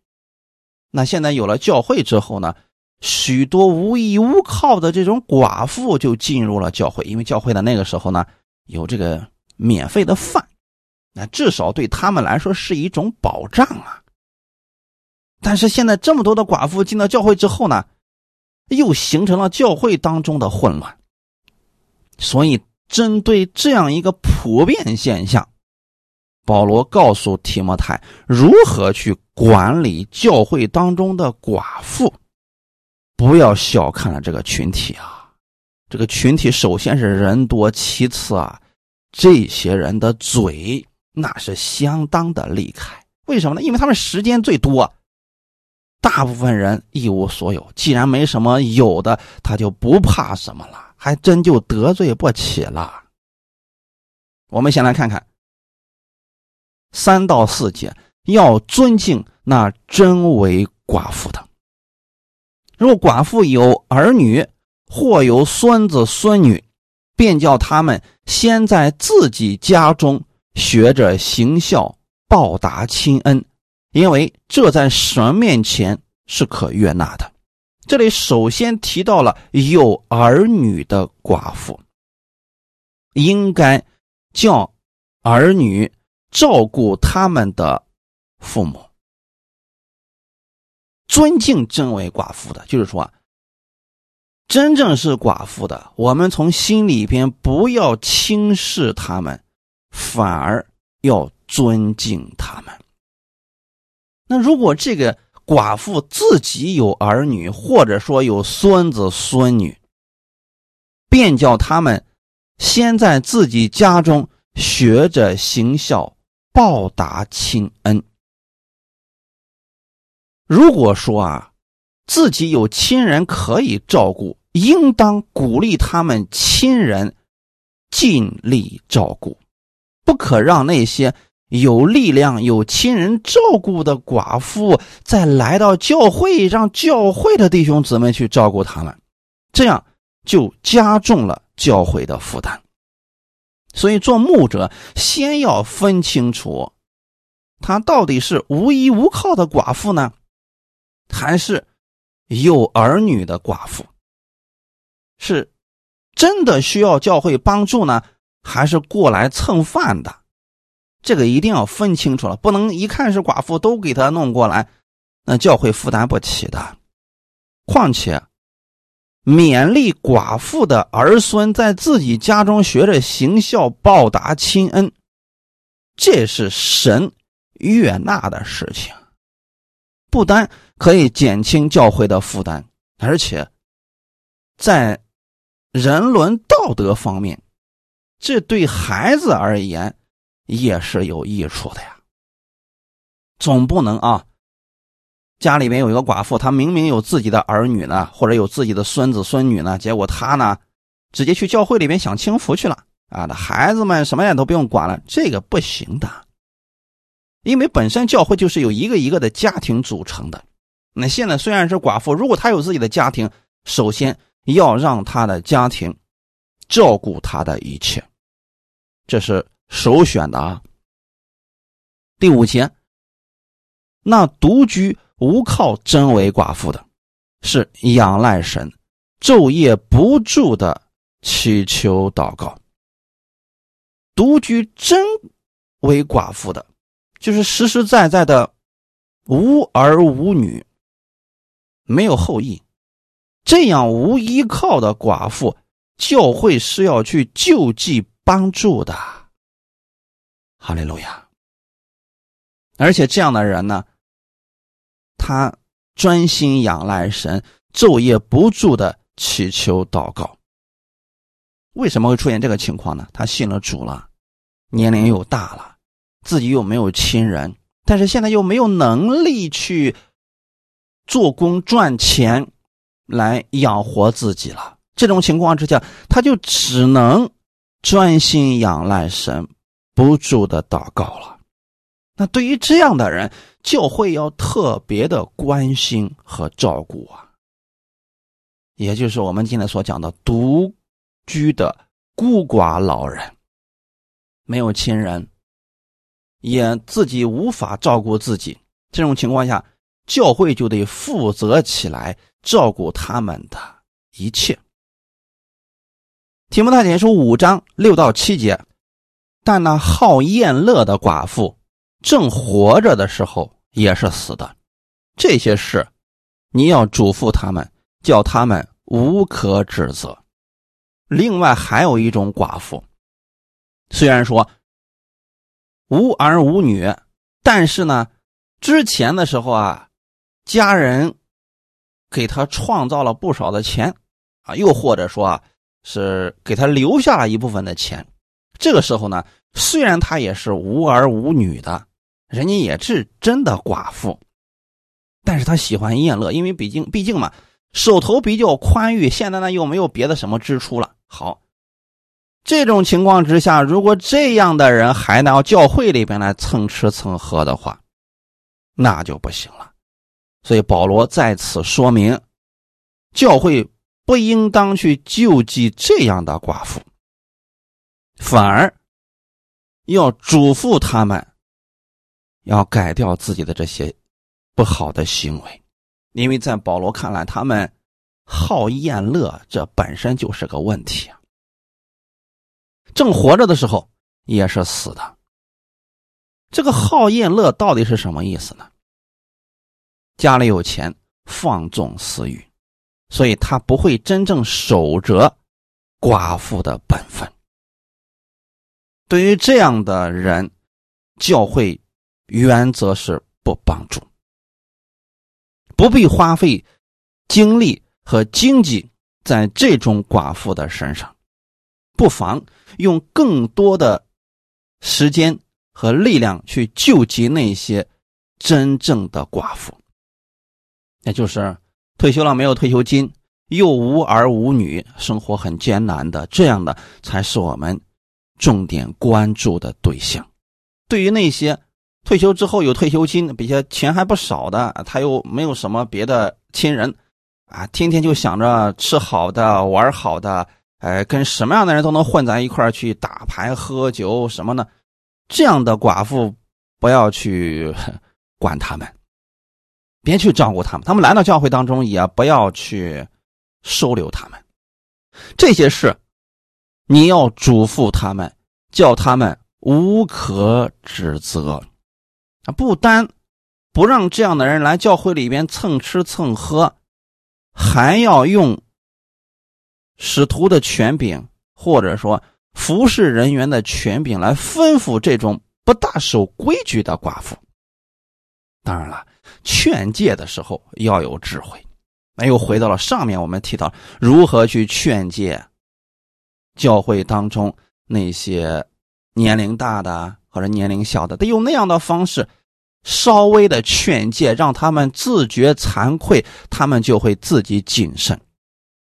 [0.91, 2.55] 那现在有了教会之后呢，
[3.01, 8.25] 许多无依无靠的这种寡妇就进入了教会，因为教会的那个时候呢
[8.67, 10.49] 有这个免费的饭，
[11.13, 14.03] 那至少对他们来说是一种保障啊。
[15.41, 17.85] 但是现在这么多的寡妇进到教会之后呢，
[18.69, 20.99] 又形成了教会当中的混乱。
[22.19, 25.49] 所以针对这样一个普遍现象。
[26.45, 32.11] 保罗告诉提摩太如何去管理教会当中的寡妇，
[33.19, 35.29] 不要小看了这个群体啊！
[35.91, 38.63] 这个群体首先是人多，其次啊，
[39.11, 43.05] 这些人的嘴那是相当的厉害。
[43.27, 43.63] 为什么呢？
[43.63, 44.95] 因为他们时间最多，
[46.01, 47.73] 大部分人一无所有。
[47.75, 53.03] 既然没什么有的，他就不怕什么了，还真就得罪不起了。
[54.51, 55.27] 我们先来看看。
[56.93, 57.93] 三到四节
[58.27, 61.48] 要尊敬那真为寡妇的。
[62.79, 64.47] 若寡妇有儿女
[64.87, 66.63] 或有孙子孙女，
[67.17, 70.23] 便叫他们先在自己家中
[70.55, 73.45] 学着行孝，报答亲恩，
[73.93, 77.31] 因为这在神面前是可悦纳的。
[77.87, 81.79] 这里首先提到了有儿女的寡妇，
[83.13, 83.85] 应该
[84.33, 84.73] 叫
[85.23, 85.93] 儿女。
[86.31, 87.83] 照顾他们的
[88.39, 88.79] 父母，
[91.09, 93.13] 尊敬真为寡妇的，就是说，
[94.47, 99.43] 真正是寡妇的，我们从心里边不要轻视他们，
[99.91, 100.65] 反而
[101.01, 102.73] 要尊敬他们。
[104.29, 109.77] 那如果这个寡妇自己有儿女，或者说有孙子孙女，
[111.09, 112.05] 便叫他们
[112.59, 116.15] 先在自己家中学着行孝。
[116.51, 118.03] 报答亲恩。
[120.49, 121.51] 如果说啊，
[122.07, 127.15] 自己有亲人可以照顾，应当鼓励他们亲人
[127.91, 129.37] 尽力照顾，
[130.07, 131.15] 不可让那些
[131.51, 138.99] 有力量、有亲人照顾的寡妇再来到教会，让教会的弟兄姊妹去照顾他们，
[139.53, 139.85] 这样
[140.25, 142.63] 就加重了教会的负担。
[143.75, 146.73] 所以，做牧者先要分清楚，
[147.61, 150.13] 他到底是无依无靠的寡妇呢，
[151.09, 151.67] 还是
[152.27, 153.87] 有儿女的寡妇？
[155.19, 155.53] 是
[156.15, 158.03] 真的需要教会帮助呢，
[158.43, 160.23] 还是过来蹭饭的？
[161.03, 164.69] 这个一定要分清楚了，不能一看是寡妇都给他弄过来，
[165.25, 166.79] 那教会负担不起的。
[167.65, 168.23] 况且。
[169.25, 174.91] 勉励寡妇的儿孙在自己家中学着行孝，报答亲恩，
[175.97, 177.13] 这是神
[177.53, 178.95] 悦纳的事情。
[180.11, 182.65] 不单可以减轻教会的负担，
[182.99, 183.47] 而且
[184.57, 184.99] 在
[185.73, 187.43] 人伦道德方面，
[188.19, 189.95] 这对孩子而言
[190.47, 191.97] 也是有益处的呀。
[193.39, 194.25] 总不能啊。
[195.39, 200.59] 家里面有一个寡妇，她明明有自己的儿女呢，或者有自己的孙子孙女呢，结果她呢，
[201.13, 203.25] 直接去教会里面享清福去了啊！
[203.27, 206.09] 那孩子们什么也都不用管了，这个不行的，
[207.45, 210.45] 因为本身教会就是有一个一个的家庭组成的。
[210.93, 213.31] 那现在虽然是寡妇，如果她有自己的家庭，
[213.65, 215.97] 首先要让她的家庭
[216.69, 218.03] 照顾她的一切，
[219.07, 220.63] 这是首选的啊。
[222.19, 222.71] 第五节，
[224.03, 224.97] 那独居。
[225.21, 226.87] 无靠真为寡妇的，
[227.43, 228.73] 是仰赖神，
[229.19, 230.81] 昼夜不住的
[231.23, 232.57] 祈求祷告。
[234.15, 235.05] 独居真
[235.81, 236.65] 为寡妇的，
[237.19, 238.49] 就是实实在在的
[239.25, 240.65] 无儿无女，
[241.89, 242.63] 没有后裔，
[243.45, 245.57] 这样无依靠的寡妇，
[245.97, 248.95] 教会是要去救济帮助的。
[250.59, 251.29] 哈利路亚！
[252.77, 253.85] 而且这样的人呢？
[255.17, 255.53] 他
[255.95, 260.37] 专心仰赖神，昼夜不住的祈求祷告。
[261.73, 263.09] 为什么会出现这个情况呢？
[263.13, 264.11] 他信了主了，
[264.71, 265.77] 年龄又大了，
[266.23, 269.97] 自己又没有亲人，但是现在又没有能力去
[271.09, 272.47] 做工赚钱
[273.07, 274.79] 来养活自己了。
[274.95, 277.29] 这种情况之下，他就只能
[277.83, 279.49] 专心仰赖神，
[279.95, 281.41] 不住的祷告了。
[282.15, 287.25] 那对于这样的人，教会要特别的关心和照顾啊。
[288.75, 290.73] 也就是我们今天所讲的独
[291.27, 291.77] 居的
[292.15, 293.37] 孤寡老人，
[294.45, 295.29] 没有亲人，
[296.41, 298.59] 也自己无法照顾自己，
[298.91, 299.65] 这种情况下，
[300.09, 303.59] 教会就得负责起来照顾他们的
[304.17, 304.59] 一切。
[306.51, 308.59] 提摩太前书五章六到七节，
[309.45, 311.57] 但那好宴乐的寡妇，
[312.03, 314.57] 正活着的时候也是死的。
[315.15, 315.87] 这些事，
[316.51, 317.71] 你要嘱咐他们，
[318.03, 320.17] 叫他们无可指责。
[321.09, 322.83] 另外还有一种寡妇，
[323.91, 324.49] 虽然说
[325.89, 326.95] 无儿无女，
[327.43, 328.07] 但是呢，
[328.61, 329.88] 之前的时候啊，
[330.49, 331.15] 家人
[332.11, 333.95] 给他创造了不少的钱
[334.43, 335.41] 啊，又或者说啊。
[335.85, 338.07] 是给他留下了一部分的钱，
[338.59, 341.87] 这个时候呢，虽然他也是无儿无女的，
[342.29, 344.19] 人家也是真的寡妇，
[345.25, 347.33] 但是他喜欢宴乐，因为毕竟毕竟嘛，
[347.73, 350.95] 手头比较宽裕，现在呢又没有别的什么支出了。
[351.07, 351.41] 好，
[352.45, 357.81] 这种情况之下，如果这样的人还到教会里边来蹭吃蹭喝的话，
[358.75, 359.73] 那就不行了。
[360.43, 362.21] 所以保罗在此说明，
[363.13, 363.69] 教会。
[364.09, 366.81] 不应当去救济这样的寡妇，
[368.17, 368.75] 反而
[369.85, 371.35] 要嘱咐他们
[372.45, 373.95] 要改掉自己的这些
[374.55, 375.63] 不好的行为，
[376.13, 377.71] 因为在保罗看来，他们
[378.25, 381.21] 好宴乐，这本身就是个问题啊。
[382.95, 383.91] 正活着的时候
[384.25, 385.19] 也是死的。
[386.51, 388.73] 这个好宴乐到底是什么意思呢？
[390.19, 392.45] 家里有钱，放纵私欲。
[393.09, 395.35] 所以他不会真正守着
[395.99, 397.27] 寡妇的本分。
[399.09, 400.51] 对于这样的人，
[401.19, 401.81] 教会
[402.27, 404.07] 原则是不帮助，
[405.75, 406.63] 不必花费
[407.29, 408.91] 精力和经济
[409.25, 411.17] 在这种寡妇的身上，
[411.95, 412.45] 不妨
[412.77, 414.05] 用更多的
[414.83, 415.39] 时间
[415.73, 417.89] 和力量去救济那些
[418.39, 419.75] 真正的寡妇，
[421.09, 421.57] 也就是。
[421.97, 423.13] 退休了没有退休金，
[423.49, 427.77] 又无儿无女，生活很艰难的，这样的才是我们
[428.39, 430.25] 重点关注的对象。
[430.89, 431.59] 对于那些
[432.05, 436.95] 退休之后有退休金，比且钱还不少的，他又没有什么别的亲人，
[437.47, 440.47] 啊，天天就想着吃好的、玩好的，
[440.79, 444.65] 哎，跟什么样的人都能混在一块去打牌、喝酒什么呢？
[445.27, 446.33] 这样的寡妇
[446.79, 447.75] 不要去
[448.39, 448.87] 管他们。
[450.03, 453.07] 别去照顾他们，他们来到教会当中也不要去
[453.63, 454.43] 收留他们。
[455.37, 455.95] 这些事
[456.87, 458.35] 你要嘱咐他们，
[458.71, 461.63] 叫他们无可指责。
[462.45, 463.09] 啊，不单
[463.73, 466.77] 不让这样的人来教会里边蹭吃蹭喝，
[467.53, 468.63] 还要用
[469.97, 472.23] 使徒的权柄，或者说
[472.55, 477.37] 服侍人员的权柄来吩咐这种不大守规矩的寡妇。
[478.63, 479.05] 当然了。
[479.51, 481.59] 劝诫的时候要有智慧，
[482.15, 485.43] 那又回到了上面我们提到如何去劝诫
[486.55, 487.57] 教会当中
[487.87, 488.63] 那些
[489.15, 492.29] 年龄大的或者年龄小的，得用那样的方式，
[492.85, 498.21] 稍微的劝诫，让他们自觉惭愧，他们就会自己谨慎。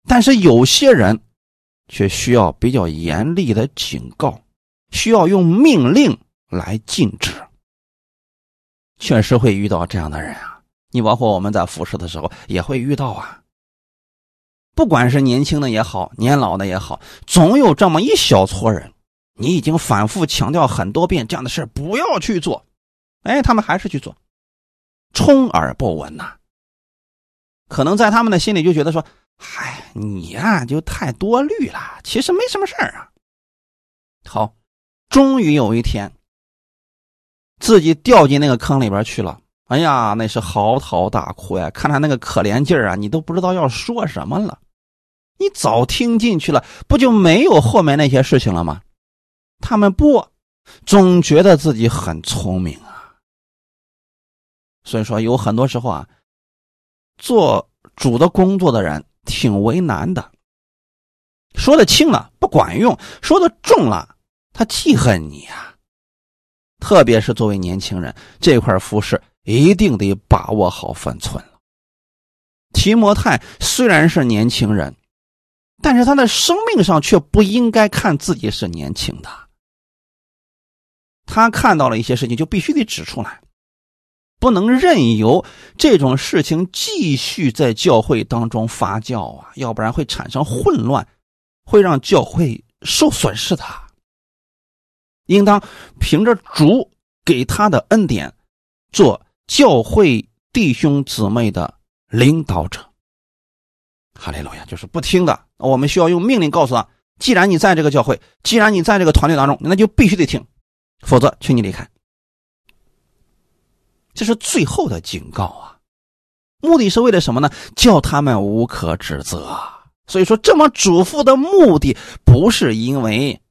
[0.07, 1.21] 但是有些人
[1.87, 4.41] 却需要比较严厉的警告，
[4.89, 6.17] 需要用命令
[6.49, 7.31] 来禁止。
[8.97, 10.54] 确实会遇到这样的人啊！
[10.95, 13.41] 你包括我们在服侍的时候也会遇到啊。
[14.73, 18.93] 不管是年轻的也好，年老的也好，总有这么一小撮人，
[19.33, 22.65] 你已经反复强调很多遍这样的事不要去做，
[23.23, 24.15] 哎，他们还是去做，
[25.13, 26.37] 充耳不闻呐。
[27.67, 29.05] 可能在他们的心里就觉得说
[29.37, 33.11] ：“嗨，你呀就太多虑了，其实没什么事儿啊。”
[34.23, 34.55] 好，
[35.09, 36.09] 终于有一天。
[37.57, 41.69] 自己掉进那个坑里边去了，哎呀，那是嚎啕大哭呀！
[41.71, 44.59] 看他那个可怜劲儿啊，你都不知道要说什么了。
[45.37, 48.81] 你早听进去了，不就没有后面那些事情了吗？
[49.59, 50.23] 他们不，
[50.85, 53.15] 总觉得自己很聪明啊。
[54.83, 56.07] 所以说，有很多时候啊，
[57.17, 60.31] 做主的工作的人挺为难的。
[61.55, 64.15] 说的轻了不管用，说的重了，
[64.53, 65.73] 他记恨你啊。
[66.79, 71.59] 特别是作为年轻人，这块服饰一定得把握好分寸了。
[72.73, 74.93] 提摩太虽然是年轻人，
[75.81, 79.29] 但是他的生命上却不应该看自己是年轻的。
[81.25, 83.41] 他看到了一些事情，就必须得指出来，
[84.39, 85.43] 不能任由
[85.77, 91.07] 这种事情继续在教会当中发酵啊，要不然会产生混乱，
[91.63, 93.63] 会让教会受损失的。
[95.27, 95.63] 应当
[95.99, 96.91] 凭着主
[97.23, 98.31] 给他的恩典，
[98.91, 101.75] 做教会弟兄姊妹的
[102.07, 102.79] 领导者。
[104.19, 106.87] 哈利路亚，就是不听的，我们需要用命令告诉他：
[107.19, 110.45] 既然你在这个教会，既然你在这个团队当中，那就必须得听。
[111.05, 111.87] 否则，请你离开。
[114.13, 115.77] 这是最后的警告啊！
[116.61, 117.51] 目的是为了什么呢？
[117.75, 119.59] 叫他们无可指责。
[120.07, 123.41] 所以说，这么嘱咐的目的，不是因为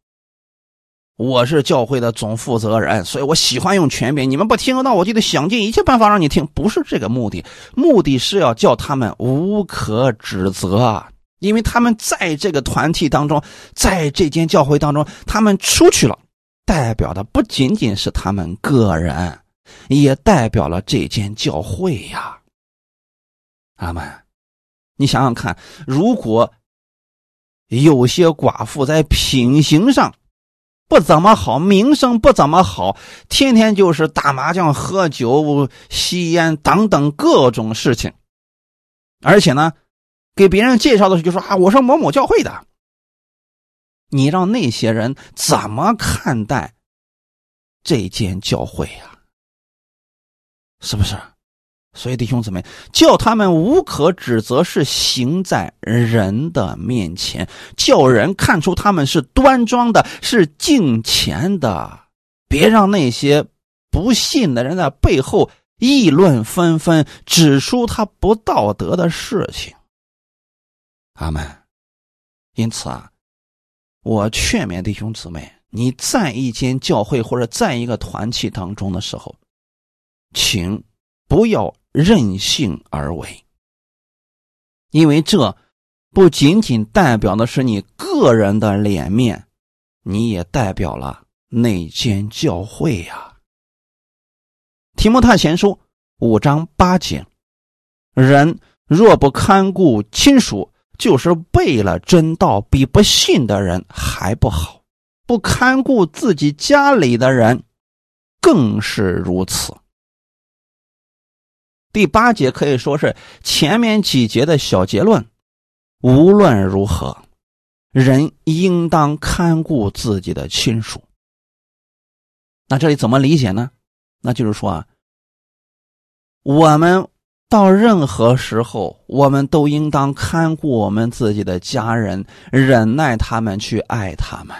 [1.16, 4.28] 我是教会的总负责人，所以我喜欢用权柄。
[4.28, 6.44] 你们不听，那我就得想尽一切办法让你听。
[6.54, 7.44] 不是这个目的，
[7.76, 11.04] 目的是要叫他们无可指责，
[11.38, 13.40] 因为他们在这个团体当中，
[13.74, 16.18] 在这间教会当中，他们出去了。
[16.66, 19.38] 代表的不仅仅是他们个人，
[19.88, 22.38] 也代表了这间教会呀。
[23.76, 24.02] 阿门。
[24.96, 26.50] 你想想看，如果
[27.68, 30.12] 有些寡妇在品行上
[30.86, 32.96] 不怎么好，名声不怎么好，
[33.28, 38.12] 天天就是打麻将、喝酒、吸烟等等各种事情，
[39.22, 39.72] 而且呢，
[40.36, 42.66] 给别人介绍的时候就说啊，我是某某教会的。
[44.10, 46.74] 你让那些人怎么看待
[47.82, 49.18] 这间教会呀？
[50.80, 51.16] 是不是？
[51.94, 62.00] 所以弟兄姊妹，叫他们无可指责，是行在人的面前，叫人看出他们是端庄的，是敬虔的。
[62.48, 63.44] 别让那些
[63.90, 69.72] 不信的人在背后议论纷纷，指出他不道德的事情。
[71.14, 71.48] 阿门。
[72.54, 73.10] 因此啊。
[74.02, 79.34] 我劝勉弟兄姊妹，你在一间教会或者在一个团体当中的时候，
[80.34, 80.84] 请
[81.26, 83.44] 不要任性而为，
[84.90, 85.56] 因为这
[86.10, 89.46] 不仅仅代表的是你个人的脸面，
[90.02, 93.36] 你也代表了内间教会呀。
[94.96, 95.78] 提摩太前书
[96.18, 97.24] 五章八节：
[98.12, 100.70] 人若不看顾亲属。
[100.96, 104.84] 就是背了真道，比不信的人还不好；
[105.26, 107.64] 不看顾自己家里的人，
[108.40, 109.74] 更是如此。
[111.94, 115.24] 第八节可以说是前面几节的小结论。
[116.02, 117.16] 无论如何，
[117.90, 121.02] 人应当看顾自己的亲属。
[122.68, 123.70] 那这里怎么理解呢？
[124.20, 124.86] 那就是说啊，
[126.42, 127.08] 我们。
[127.46, 134.56] 到任何时候，我们都应当看顾我们自己的家人，忍耐他们，去爱他们。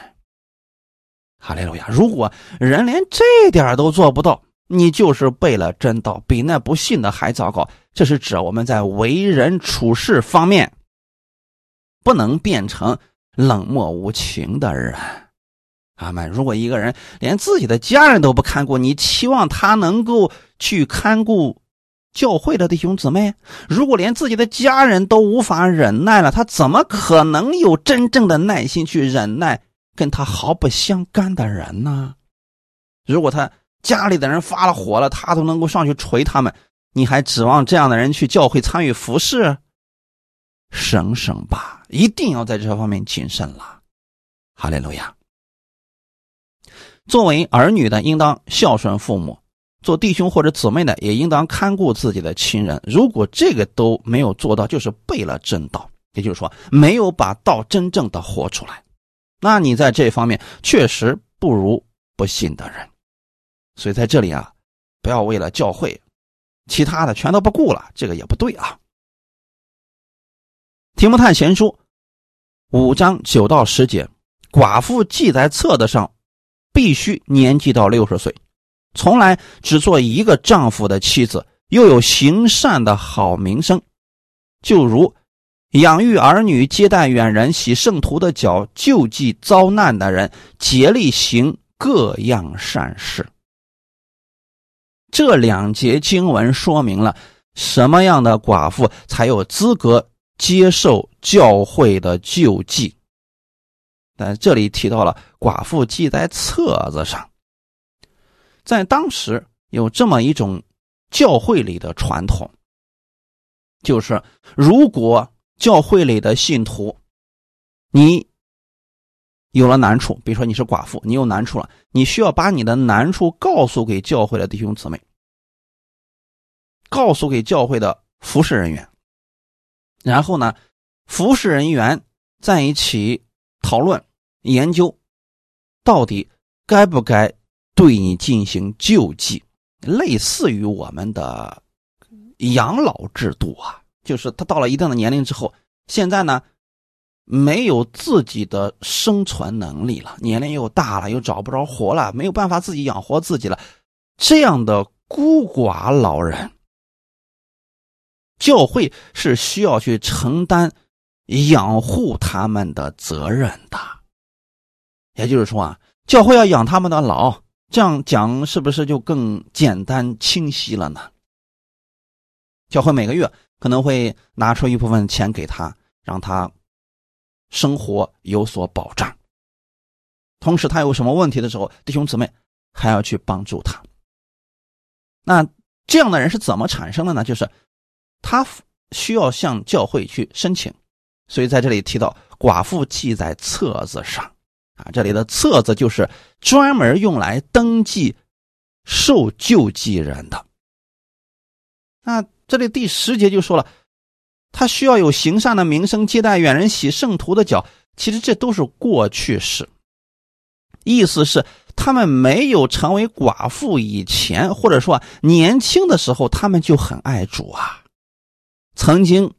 [1.41, 1.89] 哈利路亚！
[1.89, 7.69] 如果人连这点都做不到，你就是背了真道，比那不信的还糟糕。
[7.93, 10.73] 这是指我们在为人处事方面，
[12.03, 12.99] 不能变成
[13.37, 14.95] 冷漠无情的人。
[15.97, 16.29] 阿门。
[16.29, 21.61] 如果一个人连自己的家人都不看顾，你期望他能够去看顾？
[22.13, 23.35] 教会的弟兄姊妹，
[23.69, 29.63] 如果连自己的家人都无法忍耐了，他怎么可能有真正的耐心去忍耐
[29.97, 32.15] 跟他毫不相干的人呢？
[33.05, 33.51] 如果他
[33.85, 36.53] 家里的人发了火了，他都能够上去捶他们，
[36.95, 39.57] 你还指望这样的人去教会参与服侍？
[40.73, 43.81] 省省吧，一定要在这方面谨慎了。
[44.57, 45.15] 哈利路亚。
[47.07, 49.39] 作为儿女的，应当孝顺父母。
[49.83, 52.81] 做弟兄或者姊妹的，也应当看顾自己的亲人。
[52.87, 58.83] 如果这个都没有做到，就是背了正道，也就是说，没有把道真正的活出来，
[59.43, 61.85] 那你在这方面确实不如
[62.17, 62.89] 不信的人。
[63.77, 64.53] 所以在这里啊，
[65.03, 66.01] 不要为了教会，
[66.67, 68.79] 其他的全都不顾了，这个也不对啊。
[70.97, 71.77] 提摩太前书
[72.71, 74.09] 五章九到十节，
[74.53, 76.11] 寡妇记在册子上，
[76.73, 78.35] 必须年纪到六十岁。
[78.95, 83.83] 从来只做一个丈夫的妻子，又有行善的好名声，
[84.63, 85.13] 就如
[85.71, 93.27] 养育儿女、接待远人、洗圣徒的脚、救济遭难的人、竭力行各样善事。
[95.15, 97.17] 这两节经文说明了
[97.55, 102.97] 什么样的寡妇才有资格接受教会的救济。
[104.17, 107.31] 但这里提到了寡妇记在册子上。
[108.65, 110.61] 在当时有这么一种
[111.13, 112.51] 教会里的传统，
[113.85, 114.21] 就是
[114.57, 116.97] 如果教会里的信徒，
[117.93, 118.27] 你
[119.55, 125.01] 有了难处，比如说你是寡妇，你有难处了，你需要把你的难处告诉给教会的弟兄姊妹，
[126.89, 128.89] 告诉给教会的服侍人员，
[130.03, 130.53] 然后呢，
[131.07, 132.03] 服侍人员
[132.41, 133.25] 在一起
[133.63, 134.05] 讨论
[134.43, 134.99] 研究，
[135.85, 136.29] 到底
[136.67, 137.33] 该不该
[137.77, 139.45] 对你进行救济，
[139.83, 141.63] 类似于我们的
[142.39, 145.55] 养老制度啊，就是他到了一定的年龄之后，
[145.87, 146.43] 现在呢。
[147.27, 153.59] 没有自己的生存能力了，年龄又大了，又找不着活了，没有办法自己养活自己了。
[154.19, 156.53] 这样的孤寡老人，
[158.39, 160.71] 教会是需要去承担
[161.27, 163.79] 养护他们的责任的。
[165.15, 171.11] 也就是说啊，教会要养他们的老，这样讲是不是就更简单清晰了呢？
[172.69, 176.51] 教会每个月可能会拿出一部分钱给他，让他。
[177.55, 179.17] 生活有所保障，
[180.41, 182.29] 同时他有什么问题的时候，弟兄姊妹
[182.73, 183.81] 还要去帮助他。
[185.23, 185.47] 那
[185.87, 187.23] 这样的人是怎么产生的呢？
[187.23, 187.49] 就是
[188.23, 188.45] 他
[188.91, 190.75] 需要向教会去申请，
[191.29, 194.35] 所以在这里提到寡妇记在册子上
[194.75, 198.17] 啊，这里的册子就是专门用来登记
[198.85, 200.45] 受救济人的。
[202.03, 203.65] 那这里第十节就说了。
[204.57, 207.67] 他需要有行善的名声，接待远人，洗圣徒的脚。
[207.97, 209.69] 其实这都是过去式，
[210.85, 211.45] 意思是
[211.77, 217.83] 他们没有成为寡妇以前，或者说年轻的时候，他们就很爱主啊，
[218.75, 219.33] 曾经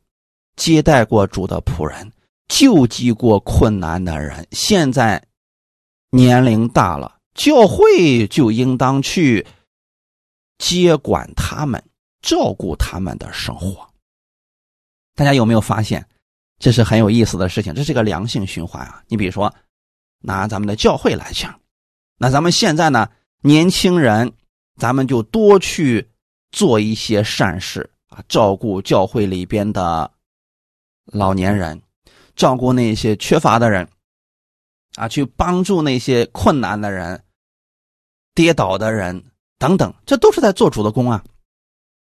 [0.55, 2.11] 接待过主的仆人，
[2.47, 4.47] 救济过困难的人。
[4.51, 5.21] 现在
[6.11, 9.45] 年龄大了，教会就应当去
[10.57, 11.83] 接管他们，
[12.21, 13.85] 照顾他们的生活。
[15.15, 16.05] 大家有没有发现，
[16.59, 17.73] 这是很有意思的事情？
[17.73, 19.01] 这是个良性循环啊！
[19.07, 19.53] 你比如说，
[20.19, 21.57] 拿咱们的教会来讲，
[22.17, 23.09] 那咱们现在呢，
[23.41, 24.33] 年轻人，
[24.75, 26.09] 咱们就多去
[26.51, 30.11] 做一些善事啊，照顾教会里边的
[31.05, 31.81] 老年人，
[32.35, 33.87] 照顾那些缺乏的人，
[34.95, 37.23] 啊，去帮助那些困难的人、
[38.33, 39.23] 跌倒的人
[39.57, 41.23] 等等，这都是在做主的工啊。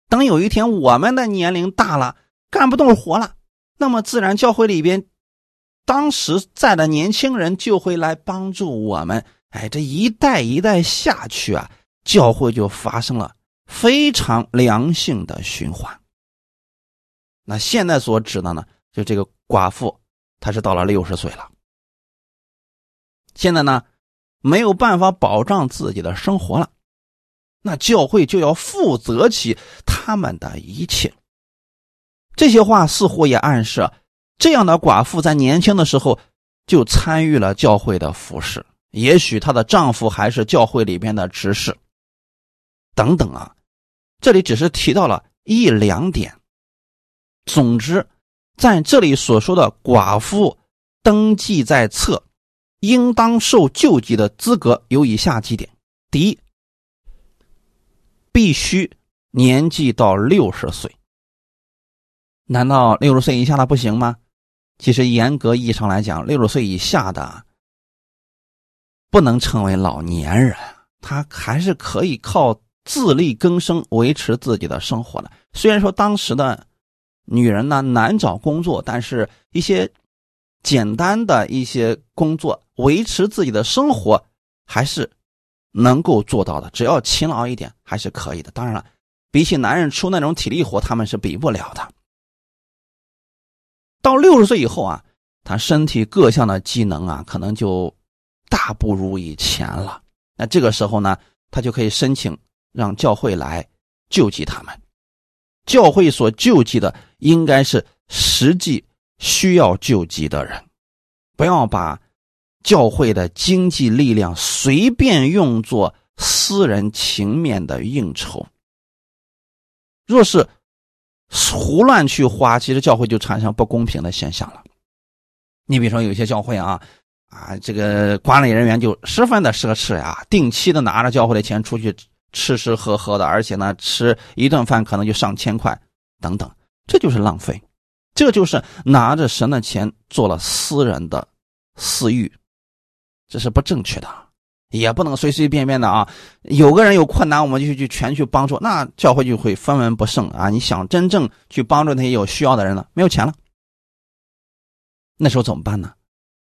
[0.09, 2.17] 等有一天我们的年龄大了。
[2.53, 3.37] 干不动活了，
[3.79, 5.07] 那么自然教会里边
[5.87, 9.25] 当时在的年轻人就会来帮助我们。
[9.49, 11.71] 哎，这一代一代下去啊，
[12.05, 13.35] 教会就发生了
[13.65, 15.99] 非常良性的循环。
[17.45, 19.99] 那现在所指的呢，就这个寡妇，
[20.39, 21.51] 她是到了六十岁了，
[23.35, 23.83] 现在呢
[24.41, 26.71] 没有办法保障自己的生活了，
[27.63, 31.15] 那教会就要负责起他们的一切。
[32.35, 33.91] 这些话似乎也暗示，
[34.39, 36.19] 这样的寡妇在年轻的时候
[36.67, 41.77] 就参与了教会的服饰，也许她的丈夫还是教会里边的执事，
[42.95, 43.55] 等等啊。
[44.21, 46.35] 这里只是提到了一两点。
[47.45, 48.07] 总之，
[48.57, 50.57] 在这里所说的寡妇
[51.03, 52.23] 登记在册，
[52.81, 55.69] 应当受救济的资格有以下几点：
[56.11, 56.39] 第一，
[58.31, 58.91] 必须
[59.33, 60.95] 年纪到六十岁。
[62.53, 64.15] 难道六十岁以下的不行吗？
[64.79, 67.43] 其实严格意义上来讲，六十岁以下的
[69.11, 70.55] 不能称为老年人，
[71.01, 75.31] 他还是可以靠自力更生维持自己的生活的。
[75.55, 76.67] 虽然说当时的
[77.25, 79.91] 女人呢难找工作，但是一些
[80.63, 84.23] 简单的一些工作维持自己的生活
[84.67, 85.11] 还是
[85.71, 88.51] 能够做到的，只要勤劳一点还是可以的。
[88.51, 88.85] 当然了，
[89.31, 91.89] 比起男人出那种体力活，他们是比不了的。
[94.03, 95.03] 到六十岁以后啊，
[95.45, 97.95] 他身体各项的机能啊，可能就
[98.49, 100.03] 大不如以前了。
[100.37, 101.17] 那这个时候呢，
[101.51, 102.37] 他就可以申请
[102.73, 103.67] 让教会来
[104.11, 104.79] 救济他们。
[105.65, 108.85] 教会所救济的应该是实际
[109.19, 110.61] 需要救济的人，
[111.37, 112.01] 不要把
[112.65, 118.45] 教会的经济力量随便用作私人情面的应酬。
[120.07, 120.49] 若是，
[121.33, 124.63] 胡乱去花，其实教会就产生不公平的现象了。
[125.67, 126.81] 你比如说，有些教会啊，
[127.29, 131.95] 啊，这个管理人员就十分的奢侈呀，定期的拿着教会的钱出去
[132.33, 135.81] 吃吃喝喝的，而且呢，吃一顿饭可能就上千块，
[136.21, 136.51] 等等，
[136.87, 137.63] 这就是浪费，
[138.15, 141.27] 这就是拿着神的钱做了私人的
[141.77, 142.31] 私欲，
[143.29, 144.22] 这是不正确的。
[144.73, 146.09] 也不能随随便便的啊。
[146.43, 150.51] 有个人有困难，我们就去全去帮助，那教会就会分文不剩啊。
[150.51, 153.33] 你想真正去帮助那些有需要的人呢，没有钱了，
[155.19, 155.93] 那时候怎么办呢？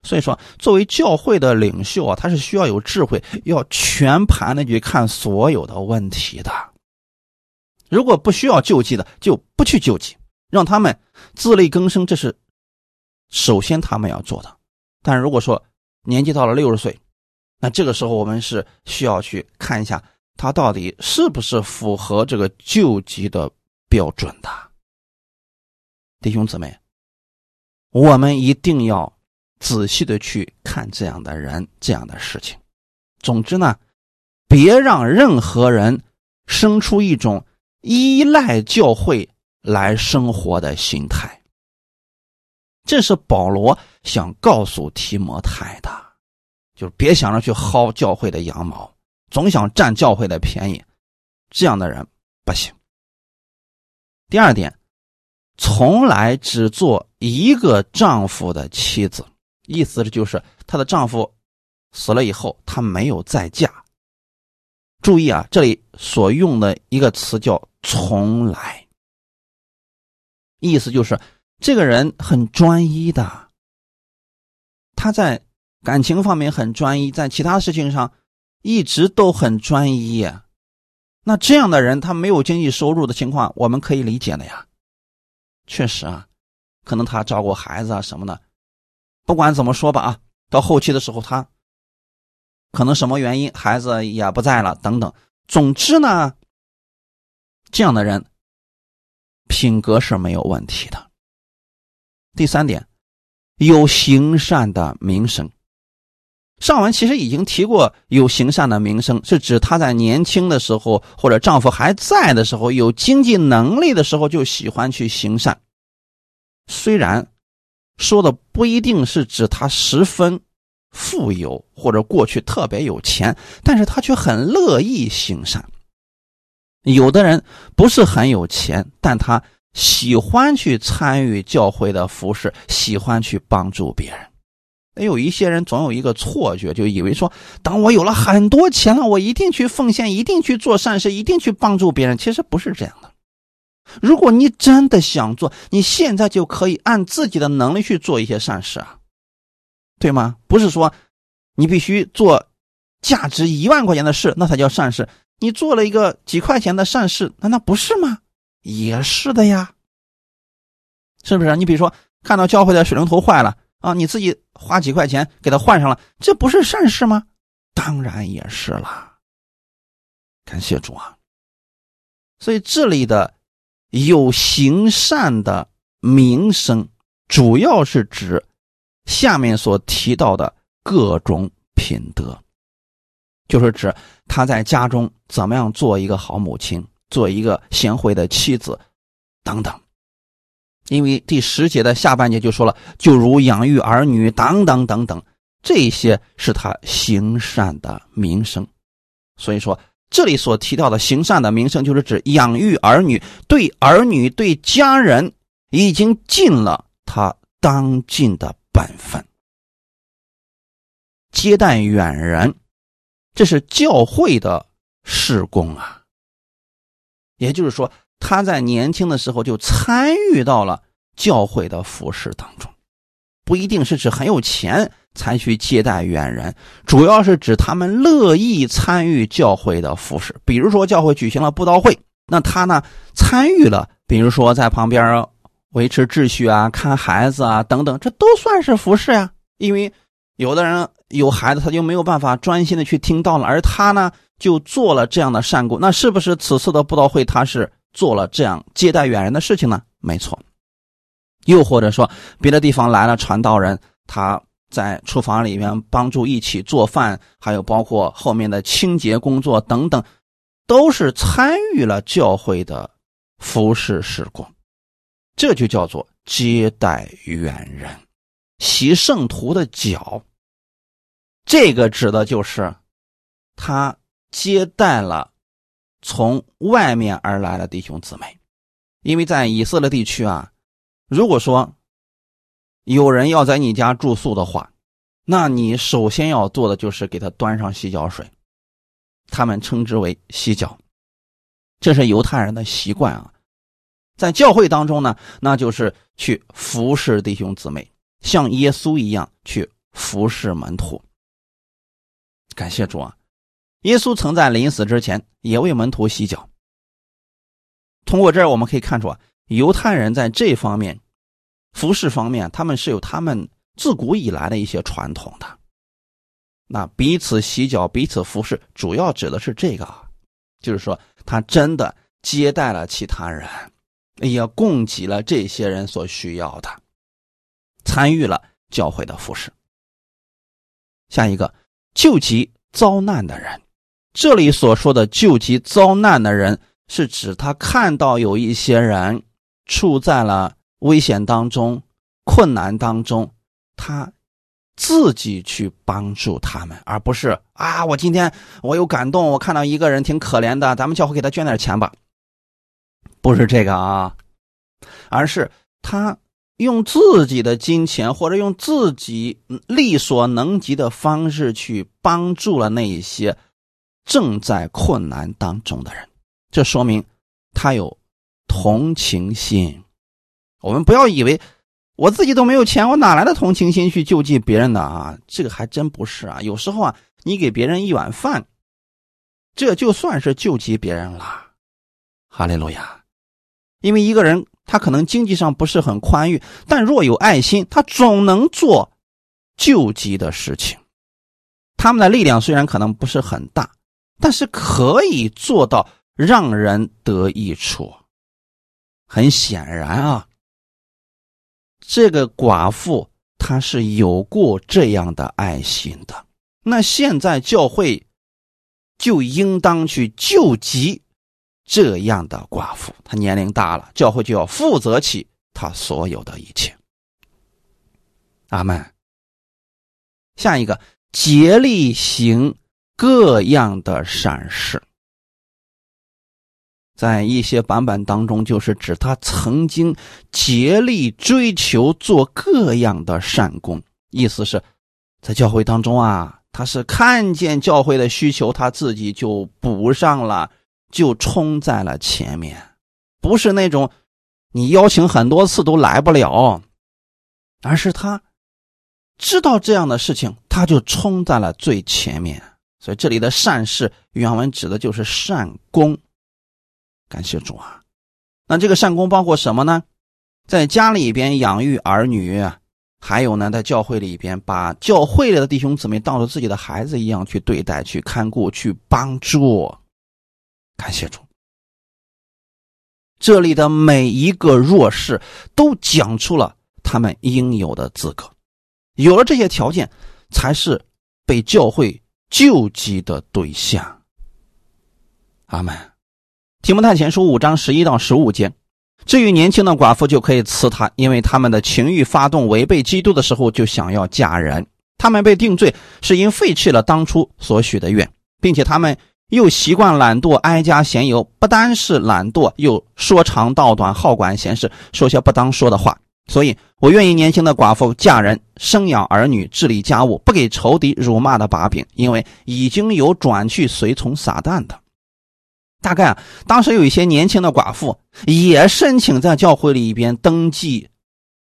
[0.05, 6.51] 所以说，作为教会的领袖啊，他是需要有智慧，要全盘的去看所有的问题的。
[7.89, 10.16] 如果不需要救济的，就不去救济，
[10.51, 10.99] 让他们
[11.35, 12.37] 自力更生，这是
[13.31, 14.57] 首先他们要做的。
[15.03, 15.62] 但如果说
[16.03, 16.99] 年纪到了六十岁，
[17.63, 20.03] 那这个时候我们是需要去看一下
[20.37, 23.51] 他到底是不是符合这个救济的
[23.89, 24.51] 标准的。
[26.21, 26.79] 弟兄姊妹，
[27.93, 29.11] 我们一定要。
[29.65, 32.59] 仔细的去看这样的人，这样的事情。
[33.21, 33.79] 总之呢，
[34.49, 36.03] 别让任何人
[36.49, 37.47] 生出一种
[37.83, 41.41] 依赖教会来生活的心态。
[42.83, 46.02] 这是保罗想告诉提摩太的，
[46.83, 48.93] 就是别想着去薅教会的羊毛，
[49.30, 50.83] 总想占教会的便宜，
[51.49, 52.05] 这样的人
[52.45, 52.74] 不行。
[54.28, 54.76] 第二点，
[55.57, 59.24] 从来只做一个丈夫的妻子。
[59.68, 61.33] 意思就是她的丈夫
[61.93, 63.85] 死了以后，她没有再嫁。
[65.03, 68.85] 注意啊，这里所用的一个词叫“从来”，
[70.59, 71.16] 意思就是
[71.61, 73.51] 这个人很专一的，
[74.97, 75.41] 他在
[75.83, 78.12] 感情方面很专一，在其他事情上
[78.62, 80.30] 一直都很专一。
[81.24, 84.66] 那这样的人，他没有经济收入的情况，我们可以理解的呀。
[85.66, 86.26] 确实啊，
[86.85, 88.41] 可能他照顾孩子啊什么的。
[89.24, 90.20] 不管怎么说吧啊，
[90.51, 91.47] 到后期的时候，他
[92.72, 95.12] 可能什么原因，孩子也不在了，等等。
[95.47, 96.35] 总之呢，
[97.70, 98.24] 这样的人
[99.49, 101.11] 品格是没有问题的。
[102.35, 102.89] 第三点，
[103.57, 105.51] 有行善的名声。
[106.63, 115.61] 上文其实已经提过，有行善的名声是指她在年轻的时候，或者丈夫还在的时候，有经济能力的时候，就喜欢去行善。
[116.69, 117.27] 虽然。
[117.99, 120.41] 说的不一定是指他十分
[120.91, 125.65] 富有或者过去特别有钱，但是他却很乐意行善。
[126.83, 127.45] 有的人
[127.77, 129.41] 不是很有钱，但他
[129.75, 134.32] 喜欢去参与教会的服饰，喜欢去帮助别人。
[134.95, 137.32] 有一些人总有一个错觉，就以为说，
[137.62, 142.18] 当我有了很多钱了，我一定去奉献，一定去做善事，一定去帮助别人。
[142.18, 143.11] 其实不是这样的。
[144.01, 148.99] 如果你真的想做，你现在就可以按自己的能力去做一些善事啊，
[149.99, 150.36] 对吗？
[150.47, 150.93] 不是说
[151.57, 152.47] 你必须做
[153.01, 155.09] 价值一万块钱的事，那才叫善事。
[155.40, 158.18] 你做了一个几块钱的善事，难道不是吗？
[158.62, 159.72] 也是的呀，
[161.24, 161.57] 是不是？
[161.57, 167.22] 你比如说看到教会的水龙头坏了啊，你自己花几块钱给他换上了，这不是善事吗？
[167.74, 169.12] 当然也是了。
[170.47, 171.18] 感谢主啊！
[172.39, 173.35] 所以这里的。
[173.95, 175.68] 有行善的
[176.01, 176.89] 名声，
[177.28, 178.43] 主要是指
[179.05, 180.51] 下面所提到的
[180.83, 182.43] 各种品德，
[183.49, 183.95] 就是指
[184.26, 188.80] 他在家中怎么样做一个好母亲，做一个贤惠的妻子
[189.45, 189.78] 等等。
[190.93, 195.22] 因为第十节的下半节就说了，就如养育儿女等等等等，
[195.62, 198.66] 这些是他行善的名声。
[199.36, 199.78] 所以说。
[200.14, 205.32] 这里所提到的行善的名声，就是指养育儿女，对儿女、对家人
[205.70, 209.24] 已经尽了他当尽的本分。
[211.30, 212.55] 接待远人，
[213.32, 214.66] 这是教会的
[215.03, 216.03] 事工啊。
[217.38, 217.90] 也就是说，
[218.23, 220.81] 他在年轻的时候就参与到了
[221.16, 222.70] 教会的服饰当中，
[223.45, 224.91] 不一定是指很有钱。
[225.14, 226.55] 才去接待远人，
[226.87, 230.35] 主要是指他们乐意参与教会的服饰。
[230.43, 231.99] 比如说，教会举行了布道会，
[232.29, 232.83] 那他呢
[233.14, 233.87] 参与了。
[234.07, 235.23] 比如说，在旁边
[235.73, 239.31] 维持秩序啊、看孩子啊等等，这都算是服饰呀。
[239.59, 239.93] 因为
[240.37, 245.77] 有的人有孩子，他就没有办法专心的去听到了，而他呢就做了这样的善功。
[245.79, 249.82] 那是不是此次的布道会他是做了这样接待远人的事情呢？
[250.01, 250.38] 没错。
[251.45, 254.43] 又或者说，别的地方来了传道人，他。
[254.70, 260.03] 在厨房里面帮助一起做饭，还有包括后面的清洁工作等等，
[260.66, 262.90] 都是参与了教会的
[263.36, 264.51] 服侍事工，
[265.36, 267.95] 这就叫做接待远人，
[268.61, 270.24] 洗圣徒的脚。
[271.45, 272.74] 这个指的就是
[273.55, 273.95] 他
[274.30, 275.32] 接待了
[276.03, 278.39] 从外面而来的弟兄姊妹，
[279.03, 280.53] 因为在以色列地区啊，
[281.09, 281.75] 如果说。
[282.85, 284.73] 有人要在你家住宿的话，
[285.25, 288.29] 那你首先要做的就是给他端上洗脚水，
[289.29, 290.77] 他们称之为洗脚，
[291.79, 293.33] 这是犹太人的习惯啊。
[294.17, 297.89] 在教会当中呢，那就是去服侍弟兄姊妹，
[298.23, 301.01] 像耶稣一样去服侍门徒。
[302.57, 303.17] 感谢主啊！
[303.83, 306.49] 耶稣曾在临死之前也为门徒洗脚。
[308.05, 311.01] 通过这儿我们可以看出啊，犹太人在这方面
[311.72, 315.59] 服侍方面，他们是有他们自古以来的一些传统的。
[316.66, 319.87] 那彼此洗脚、彼此服侍，主要指的是这个，
[320.61, 323.49] 就是说他真的接待了其他人。
[324.16, 326.83] 也供给了这些人所需要的，
[327.83, 329.51] 参与了教会的服饰。
[331.09, 331.53] 下一个，
[331.95, 333.61] 救急遭难的人，
[334.13, 336.59] 这里所说的救急遭难的人，
[336.89, 339.23] 是指他看到有一些人
[339.67, 341.83] 处在了危险当中、
[342.25, 343.33] 困难当中，
[343.77, 344.13] 他
[344.77, 348.33] 自己去帮助他们，而不是啊，我今天
[348.63, 351.93] 我有感动，我看到一个人挺可怜的，咱们教会给他捐点钱吧。
[353.21, 354.15] 不是这个啊，
[355.09, 355.51] 而是
[355.81, 356.19] 他
[356.57, 363.37] 用自己的金钱或者用自己力所能及的方式去帮助了那一些
[364.05, 366.09] 正在困难当中的人，
[366.51, 367.05] 这说明
[367.53, 367.99] 他有
[368.47, 369.83] 同情心。
[370.61, 371.41] 我们不要以为
[371.97, 375.19] 我自己都没有钱，我哪来的同情心去救济别人的啊？
[375.27, 376.41] 这个还真不是啊。
[376.41, 378.47] 有时候啊，你给别人一碗饭，
[379.55, 381.53] 这就算是救济别人了。
[382.29, 383.05] 哈利路亚。
[383.81, 388.93] 因为一个人他可能经济上不是很宽裕，但若有爱心，他总能做
[389.57, 390.79] 救济的事情。
[391.77, 393.69] 他们的力量虽然可能不是很大，
[394.19, 397.93] 但是可以做到让人得益处。
[399.07, 400.29] 很显然啊，
[401.81, 406.27] 这个寡妇她是有过这样的爱心的。
[406.63, 408.07] 那现在教会
[408.99, 411.03] 就应当去救济。
[411.65, 416.77] 这样的寡妇，她年龄大了，教会就要负责起她所有的一切。
[418.49, 418.85] 阿门。
[420.37, 420.81] 下一个，
[421.13, 422.57] 竭力行
[422.97, 424.82] 各样的善事，
[426.97, 429.95] 在一些版本当中，就是指他曾经
[430.30, 434.62] 竭力追求做各样的善功，意思是，
[435.20, 440.51] 在教会当中啊，他是看见教会的需求，他自己就补上了。
[440.93, 442.62] 就冲在了前面，
[443.22, 443.90] 不是那种
[444.53, 446.61] 你邀请很多次都来不了，
[447.62, 448.20] 而是他
[449.16, 452.43] 知道这样的事情，他就冲在了最前面。
[452.83, 455.97] 所以这里的善事原文指的就是善功。
[457.09, 457.80] 感谢主啊！
[458.49, 459.85] 那这个善功包括什么呢？
[460.49, 462.43] 在家里边养育儿女，
[462.99, 469.72] 还有呢，在教会里边把教会里的弟兄姊妹当做自己的孩子一样去对待、去看顾、去帮助。
[470.76, 471.20] 感谢主，
[473.20, 475.22] 这里的每一个弱势
[475.55, 478.28] 都讲出了他们应有的资格，
[478.97, 479.89] 有了这些条件，
[480.30, 480.85] 才是
[481.24, 482.02] 被教会
[482.33, 484.01] 救济的对象。
[485.47, 485.76] 阿门。
[486.62, 488.51] 提摩太前书五章十一到十五节，
[489.05, 494.66] 至于年轻的寡妇就可以辞他，因为他们的情欲发动违背基督的时候，就想要嫁人。
[494.97, 498.11] 他们被定罪，是因废弃了当初所许的愿，
[498.41, 498.97] 并且他们。
[499.28, 505.99] 又习惯懒惰，哀家闲游，不单是懒惰，又说长道短，好管闲事，说些不当说的话。
[506.27, 514.81] 所以我愿意年轻的寡妇嫁人，生养儿女，治理家务，不给仇敌辱骂的把柄，因为已经有转去随从撒旦的。
[515.81, 520.89] 大概啊，当时有一些年轻的寡妇也申请在教会里边登记，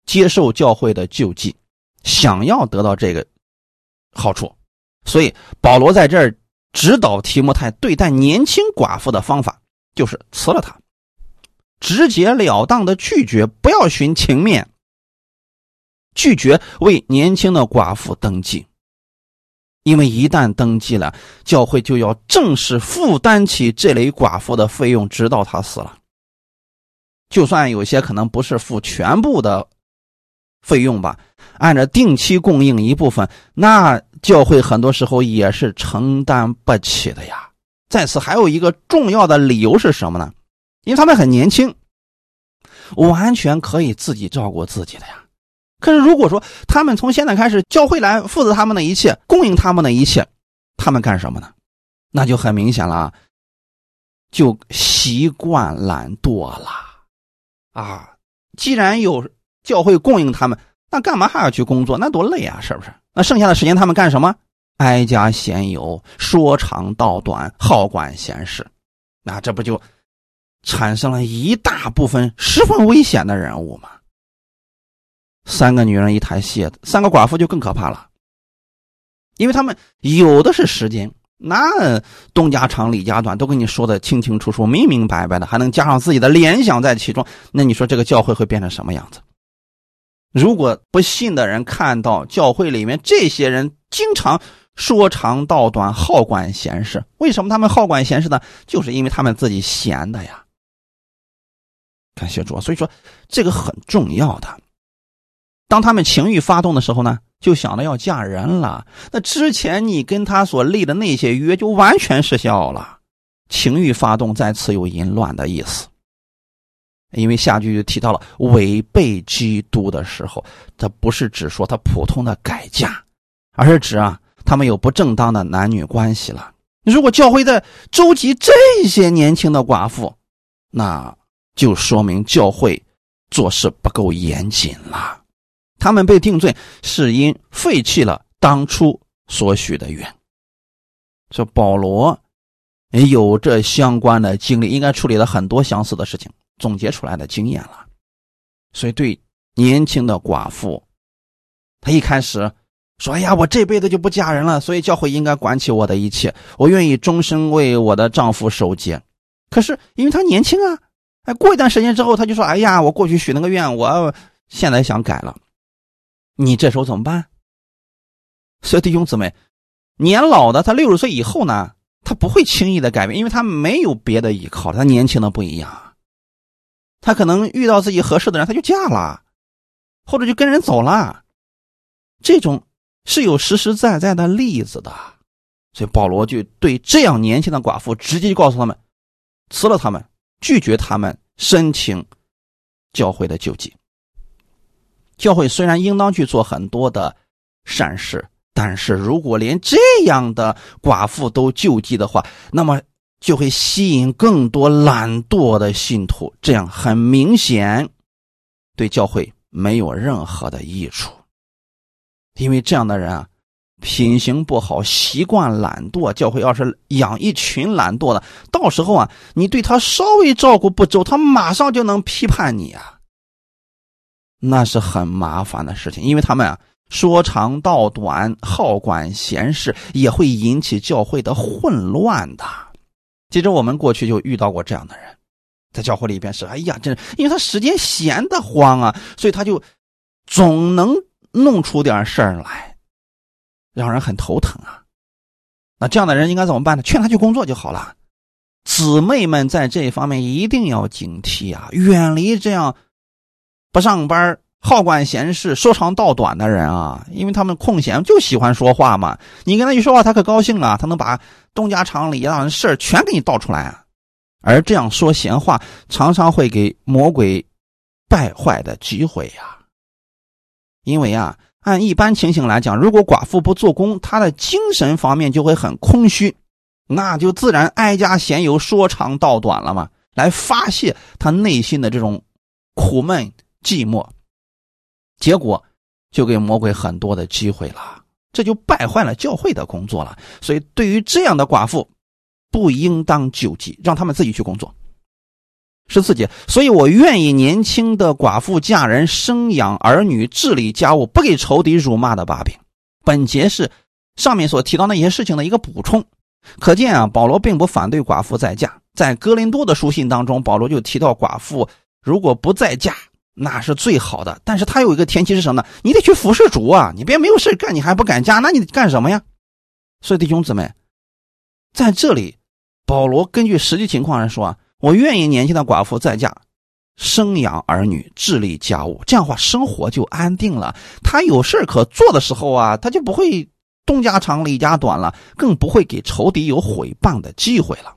[0.06, 1.54] 接受教会的救济，
[2.02, 3.26] 想要得到这个
[4.12, 4.52] 好处。
[5.04, 6.34] 所以保罗在这儿。
[6.72, 9.60] 指导提摩太对待年轻寡妇的方法，
[9.96, 10.78] 就是辞了他，
[11.90, 14.68] 直截了当的拒绝，不要寻情面，
[16.14, 18.64] 拒绝为年轻的寡妇登记，
[19.82, 21.12] 因为一旦登记了，
[21.42, 25.98] 教会就要正式负担起这类寡妇的费用，直到她死了。
[27.28, 29.66] 就算有些可能不是付全部的
[30.62, 31.18] 费用吧，
[31.58, 34.00] 按照定期供应一部分，那。
[34.22, 37.48] 教会很多时候也是承担不起的呀。
[37.88, 40.30] 在此还有一个重要的理由是什么呢？
[40.84, 41.74] 因为他们很年轻，
[42.96, 45.14] 完全可以自己照顾自己的呀。
[45.80, 50.26] 可是如果说他们从现在开始，教会来负责他们的一切，供应他们的一切，
[50.76, 51.52] 他们干什么呢？
[52.10, 53.12] 那就很明显了，
[54.30, 56.68] 就习惯懒惰了
[57.72, 58.10] 啊。
[58.58, 59.26] 既然有
[59.62, 60.58] 教会供应他们，
[60.90, 61.96] 那干嘛还要去工作？
[61.96, 62.92] 那多累啊，是不是？
[63.14, 64.34] 那剩下的时间他们干什么？
[64.78, 68.66] 哀家闲游，说长道短，好管闲事。
[69.22, 69.80] 那这不就
[70.62, 73.88] 产生了一大部分十分危险的人物吗？
[75.44, 78.08] 三个女人一台戏，三个寡妇就更可怕了，
[79.36, 82.00] 因为他们有的是时间，那
[82.34, 89.20] 东家长李家短都跟你说的清清楚楚、明明白白的，还能加上自己的联想在其中，那你说这个教会会变成什么样子？
[90.32, 94.40] 如果不信的人看到教会里面这些人经常。
[94.76, 97.04] 说长道短，好管闲事。
[97.18, 98.40] 为什么他们好管闲事呢？
[98.66, 100.42] 就是因为他们自己闲的呀。
[102.20, 102.88] 感谢主，所以说
[103.28, 104.60] 这个很重要的。
[105.68, 108.86] 当他们情欲发动的时候呢，就想着要嫁人了。
[109.10, 112.98] 那之前你跟他所立的那些约就完全失效了。
[113.48, 115.86] 情欲发动，再次有淫乱的意思。
[117.12, 120.44] 因为下句就提到了违背基督的时候，
[120.76, 123.02] 它不是只说他普通的改嫁，
[123.52, 124.20] 而是指啊。
[124.42, 126.52] 他们有不正当的男女关系了。
[126.84, 127.62] 如果教会在
[127.92, 128.52] 周集这
[128.88, 130.12] 些年轻的寡妇，
[130.70, 131.14] 那
[131.60, 132.82] 就说明教会
[133.30, 135.22] 做事不够严谨了。
[135.78, 138.98] 他们被定罪是因废弃了当初
[139.28, 140.10] 所许的愿。
[141.32, 142.18] 说保罗
[142.92, 147.84] 也有这相关的经历，应该处理了很多相似的事情，总结出来的经验了。
[148.72, 149.20] 所以对
[149.54, 150.82] 年轻的寡妇，
[151.82, 152.50] 他一开始。
[152.96, 156.34] 说：“哎呀，我这辈子就不嫁人了，所以教会应该管起我的一切。
[156.58, 159.00] 我愿意终身为我的丈夫守节。
[159.48, 160.78] 可是因为他年轻啊，
[161.34, 164.14] 过一段时间之后，他就说：‘哎呀，我过去许那个愿，我
[164.48, 165.36] 现在想改了。’
[166.36, 167.26] 你这时候怎么办？
[168.62, 169.34] 所以弟兄姊妹，
[169.96, 171.72] 年老的他六十岁以后呢，
[172.02, 174.72] 他不会轻易的改变，因为他没有别的依靠。
[174.72, 175.94] 他年轻的不一样，
[177.00, 179.22] 他可能遇到自己合适的人，他就嫁了，
[180.04, 181.24] 或者就跟人走了。
[182.22, 182.62] 这种。”
[183.06, 184.94] 是有实实在在的例子的，
[185.72, 188.78] 所以保罗就对这样年轻的寡妇直接就告诉他们，
[189.48, 190.04] 辞了他们，
[190.38, 192.04] 拒绝他们申请
[192.92, 193.74] 教会的救济。
[195.16, 197.16] 教会虽然应当去做很多的
[197.64, 202.80] 善事，但是如果连这样的寡妇都救济的话，那么
[203.20, 207.88] 就会吸引更多懒惰的信徒，这样很明显
[208.76, 211.10] 对教会没有任何的益处。
[212.34, 213.28] 因为这样的人啊，
[213.80, 216.12] 品行不好，习惯懒惰。
[216.12, 218.22] 教会要是养一群懒惰的，
[218.52, 222.98] 到时候啊，你对他稍微照顾不周，他马上就能批判你啊。
[224.38, 226.58] 那是很麻烦的事情，因为他们啊
[226.88, 232.44] 说长道短，好管闲事，也会引起教会的混乱的。
[233.30, 235.04] 其实我们过去就遇到过这样的人，
[235.72, 239.62] 在教会里边是，哎呀，这因为他时间闲得慌啊，所以他就
[240.26, 240.94] 总能。
[241.32, 242.69] 弄出点事儿来，
[243.80, 244.82] 让人很头疼啊！
[245.78, 246.82] 那这样的人应该怎么办呢？
[246.82, 247.94] 劝他去工作就好了。
[248.64, 252.76] 姊妹们在这一方面一定要警惕啊，远离这样
[253.72, 257.06] 不上班、好管闲事、说长道短的人啊！
[257.10, 259.18] 因为他们空闲就喜欢说话嘛。
[259.44, 261.18] 你跟他一说话，他可高兴啊，他能把
[261.54, 263.82] 东家长李家的事儿全给你道出来啊。
[264.42, 267.44] 而这样说闲话，常常会给魔鬼
[268.08, 269.58] 败坏的机会呀。
[270.84, 276.36] 因为啊，按一般情形来讲，如果寡妇不做工，她的精神方面就会很空虚，
[276.86, 282.22] 那就自然哀家闲游，说长道短了嘛，来发泄她内心的这种
[282.74, 283.30] 苦闷
[283.62, 284.08] 寂寞，
[285.18, 285.62] 结果
[286.10, 288.02] 就给魔鬼很多的机会了，
[288.32, 290.16] 这就败坏了教会的工作了。
[290.40, 291.86] 所以，对于这样的寡妇，
[292.50, 294.74] 不应当救济，让他们自己去工作。
[295.90, 302.54] 十四节，所以我愿意年轻的寡妇嫁人，生养儿女，治理家务，不给仇敌辱骂的把柄。
[303.04, 303.68] 本节是
[304.14, 306.04] 上面所提到那些事情的一个补充。
[306.60, 308.72] 可见啊，保罗并不反对寡妇再嫁。
[308.94, 311.68] 在哥林多的书信当中，保罗就提到寡妇
[312.00, 312.94] 如果不再嫁，
[313.34, 314.40] 那是最好的。
[314.44, 315.68] 但是他有一个前提是什么呢？
[315.82, 316.92] 你得去服侍主啊！
[316.94, 319.20] 你别没有事干，你还不敢嫁，那你干什么呀？
[320.02, 320.72] 所以弟兄姊妹，
[321.74, 322.36] 在这里，
[322.86, 324.56] 保罗根据实际情况来说啊。
[324.80, 326.34] 我愿意年轻的寡妇再嫁，
[326.96, 330.74] 生养儿女，治理家务，这样的话生活就安定了。
[331.02, 333.48] 他有事可做的时候啊，他就不会
[333.86, 337.94] 东家长李家短了，更不会给仇敌有毁谤的机会了。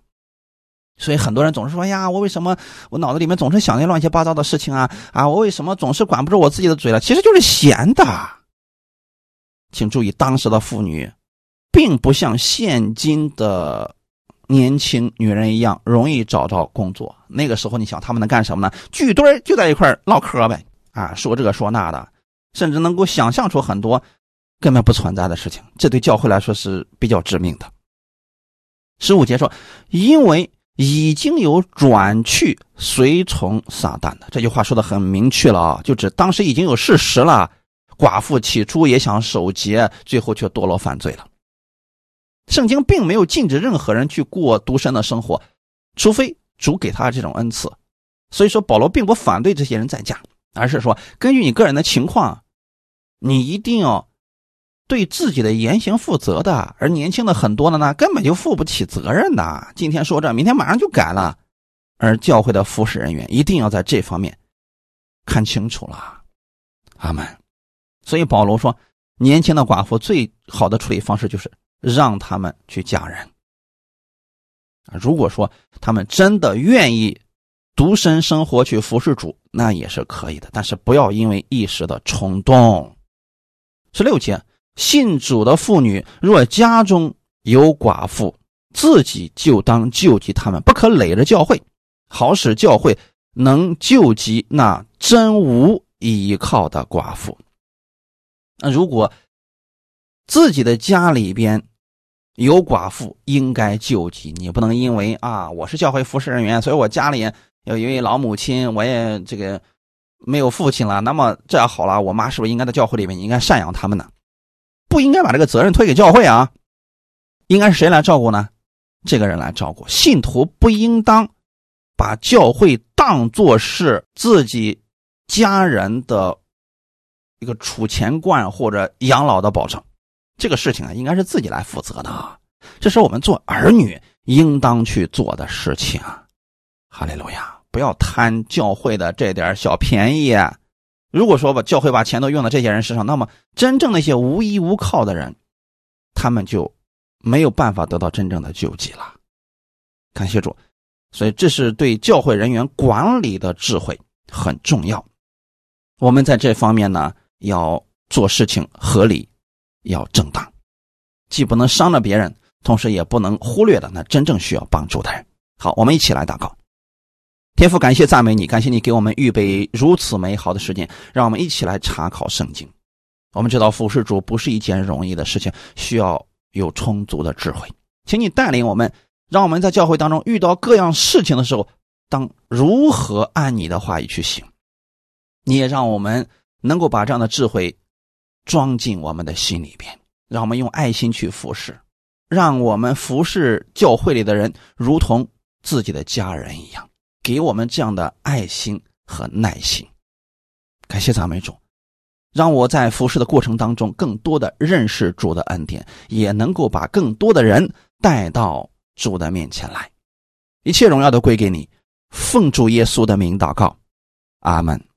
[0.98, 2.56] 所以很多人总是说：“呀，我为什么
[2.90, 4.90] 我脑子里面总是想那乱七八糟的事情啊？
[5.12, 8.06] 啊，我为什么总是管不住我自己的嘴了？”其实就是闲的。
[9.72, 11.12] 请注意，当时的妇女，
[11.72, 13.96] 并不像现今的。
[14.54, 17.14] 年轻女人一样容易找到工作。
[17.28, 18.72] 那个时候，你想他们能干什么呢？
[18.92, 22.08] 聚堆就在一块唠嗑呗，啊，说这个说那的，
[22.54, 24.02] 甚至能够想象出很多
[24.60, 27.66] 根本不存在的事情，这对教会来说是比较致命的。
[29.00, 29.52] 十五节说，
[29.90, 37.50] 因为已经有转去随从撒旦的这句话说的很明确了啊，就指当时已经有事实了。
[37.96, 41.26] 寡妇起初也想守节，最后却堕落犯罪了。
[42.48, 45.42] 圣经并没有禁止任何人去过独身的生活，
[45.96, 47.72] 除非主给他这种恩赐。
[48.32, 50.20] 所以说，保罗并不反对这些人在家，
[50.54, 52.44] 而是说根据你个人的情况，
[53.20, 54.10] 你一定要
[54.88, 56.76] 对自己的言行负责的。
[56.80, 59.72] 而年轻的很多的呢，根本就负不起责任的。
[59.76, 61.38] 今天说这，明天马上就改了。
[61.98, 64.38] 而教会的服侍人员一定要在这方面
[65.26, 66.22] 看清楚了。
[66.98, 67.26] 阿门。
[68.06, 68.76] 所以保罗说，
[69.18, 71.50] 年轻的寡妇最好的处理方式就是
[71.84, 73.30] 让他们去嫁人。
[74.94, 77.20] 如果说他们真的愿意
[77.76, 82.96] 独身生活去服侍主，那也是可以的，但是不要因为一时的冲动。
[83.92, 84.42] 十六节，
[84.76, 87.14] 信主的妇女若家中
[87.44, 88.36] 有寡妇，
[88.74, 91.62] 自己就当救济他们，不可累着教会，
[92.08, 92.98] 好使教会
[93.34, 97.38] 能救济那真无依靠的寡妇。
[98.58, 99.12] 那如果
[100.28, 101.62] 自己的家里边
[102.36, 104.32] 有寡妇，应该救济。
[104.34, 107.32] 你不能因为啊，我是教会服侍人员，所以我家里
[107.64, 109.62] 有一位老母亲，我也这个
[110.20, 111.02] 没有父亲了。
[111.02, 114.10] 那么这样好了，我妈是不是应该在教会里面，应该赡养他们呢？
[114.90, 116.52] 不应该把这个责任推给教会啊，
[117.48, 118.50] 应该是谁来照顾呢？
[119.06, 119.88] 这个人来照顾。
[119.88, 121.30] 信徒不应当
[121.96, 124.82] 把教会当作是自己
[125.28, 126.38] 家人的。
[127.40, 129.84] 一个储钱罐或者养老的保障，
[130.38, 132.40] 这个事情啊，应该是自己来负责的。
[132.80, 136.24] 这是我们做儿女应当去做的事情啊。
[136.90, 137.58] 哈利路亚！
[137.72, 140.36] 不要贪教会的这点小便宜。
[141.12, 145.36] 如果说把教会把钱都用在这些人身上，那么真正那些无依无靠的人，
[146.14, 146.74] 他们就
[147.20, 149.16] 没有办法得到真正的救济了。
[150.14, 150.56] 感谢主！
[151.12, 154.00] 所以这是对教会人员管理的智慧
[154.32, 155.04] 很重要。
[156.00, 157.14] 我们在这方面呢。
[157.44, 159.28] 要做事情合理，
[159.84, 160.54] 要正当，
[161.30, 165.26] 既不能伤了别人，同时也不能忽略了那真正需要帮助的人。
[165.58, 166.54] 好，我们一起来祷告。
[167.56, 172.68] 天父，感谢赞美你，感谢你给我们预备如此美好的时间，让我们一起来查考圣经。
[173.34, 177.68] 我们知道服侍主不是一件容易的事情，需要有充足的智慧，
[178.06, 178.92] 请你带领我们，
[179.30, 181.68] 让我们在教会当中遇到各样事情的时候，
[182.10, 184.44] 当如何按你的话语去行。
[185.44, 186.28] 你也让我们。
[186.66, 187.76] 能够把这样的智慧
[188.46, 191.80] 装进我们的心里边，让我们用爱心去服侍，
[192.30, 195.28] 让我们服侍教会里的人如同
[195.62, 196.90] 自己的家人一样，
[197.22, 199.88] 给我们这样的爱心和耐心。
[200.88, 201.56] 感谢赞美主，
[202.34, 207.68] 让我在服侍的过程当中更多的认识主的恩典，也能够把更多的人
[208.02, 209.90] 带到主的面前来。
[210.64, 211.68] 一切荣耀都归给你，
[212.10, 213.78] 奉主耶稣的名祷告，
[214.40, 214.93] 阿门。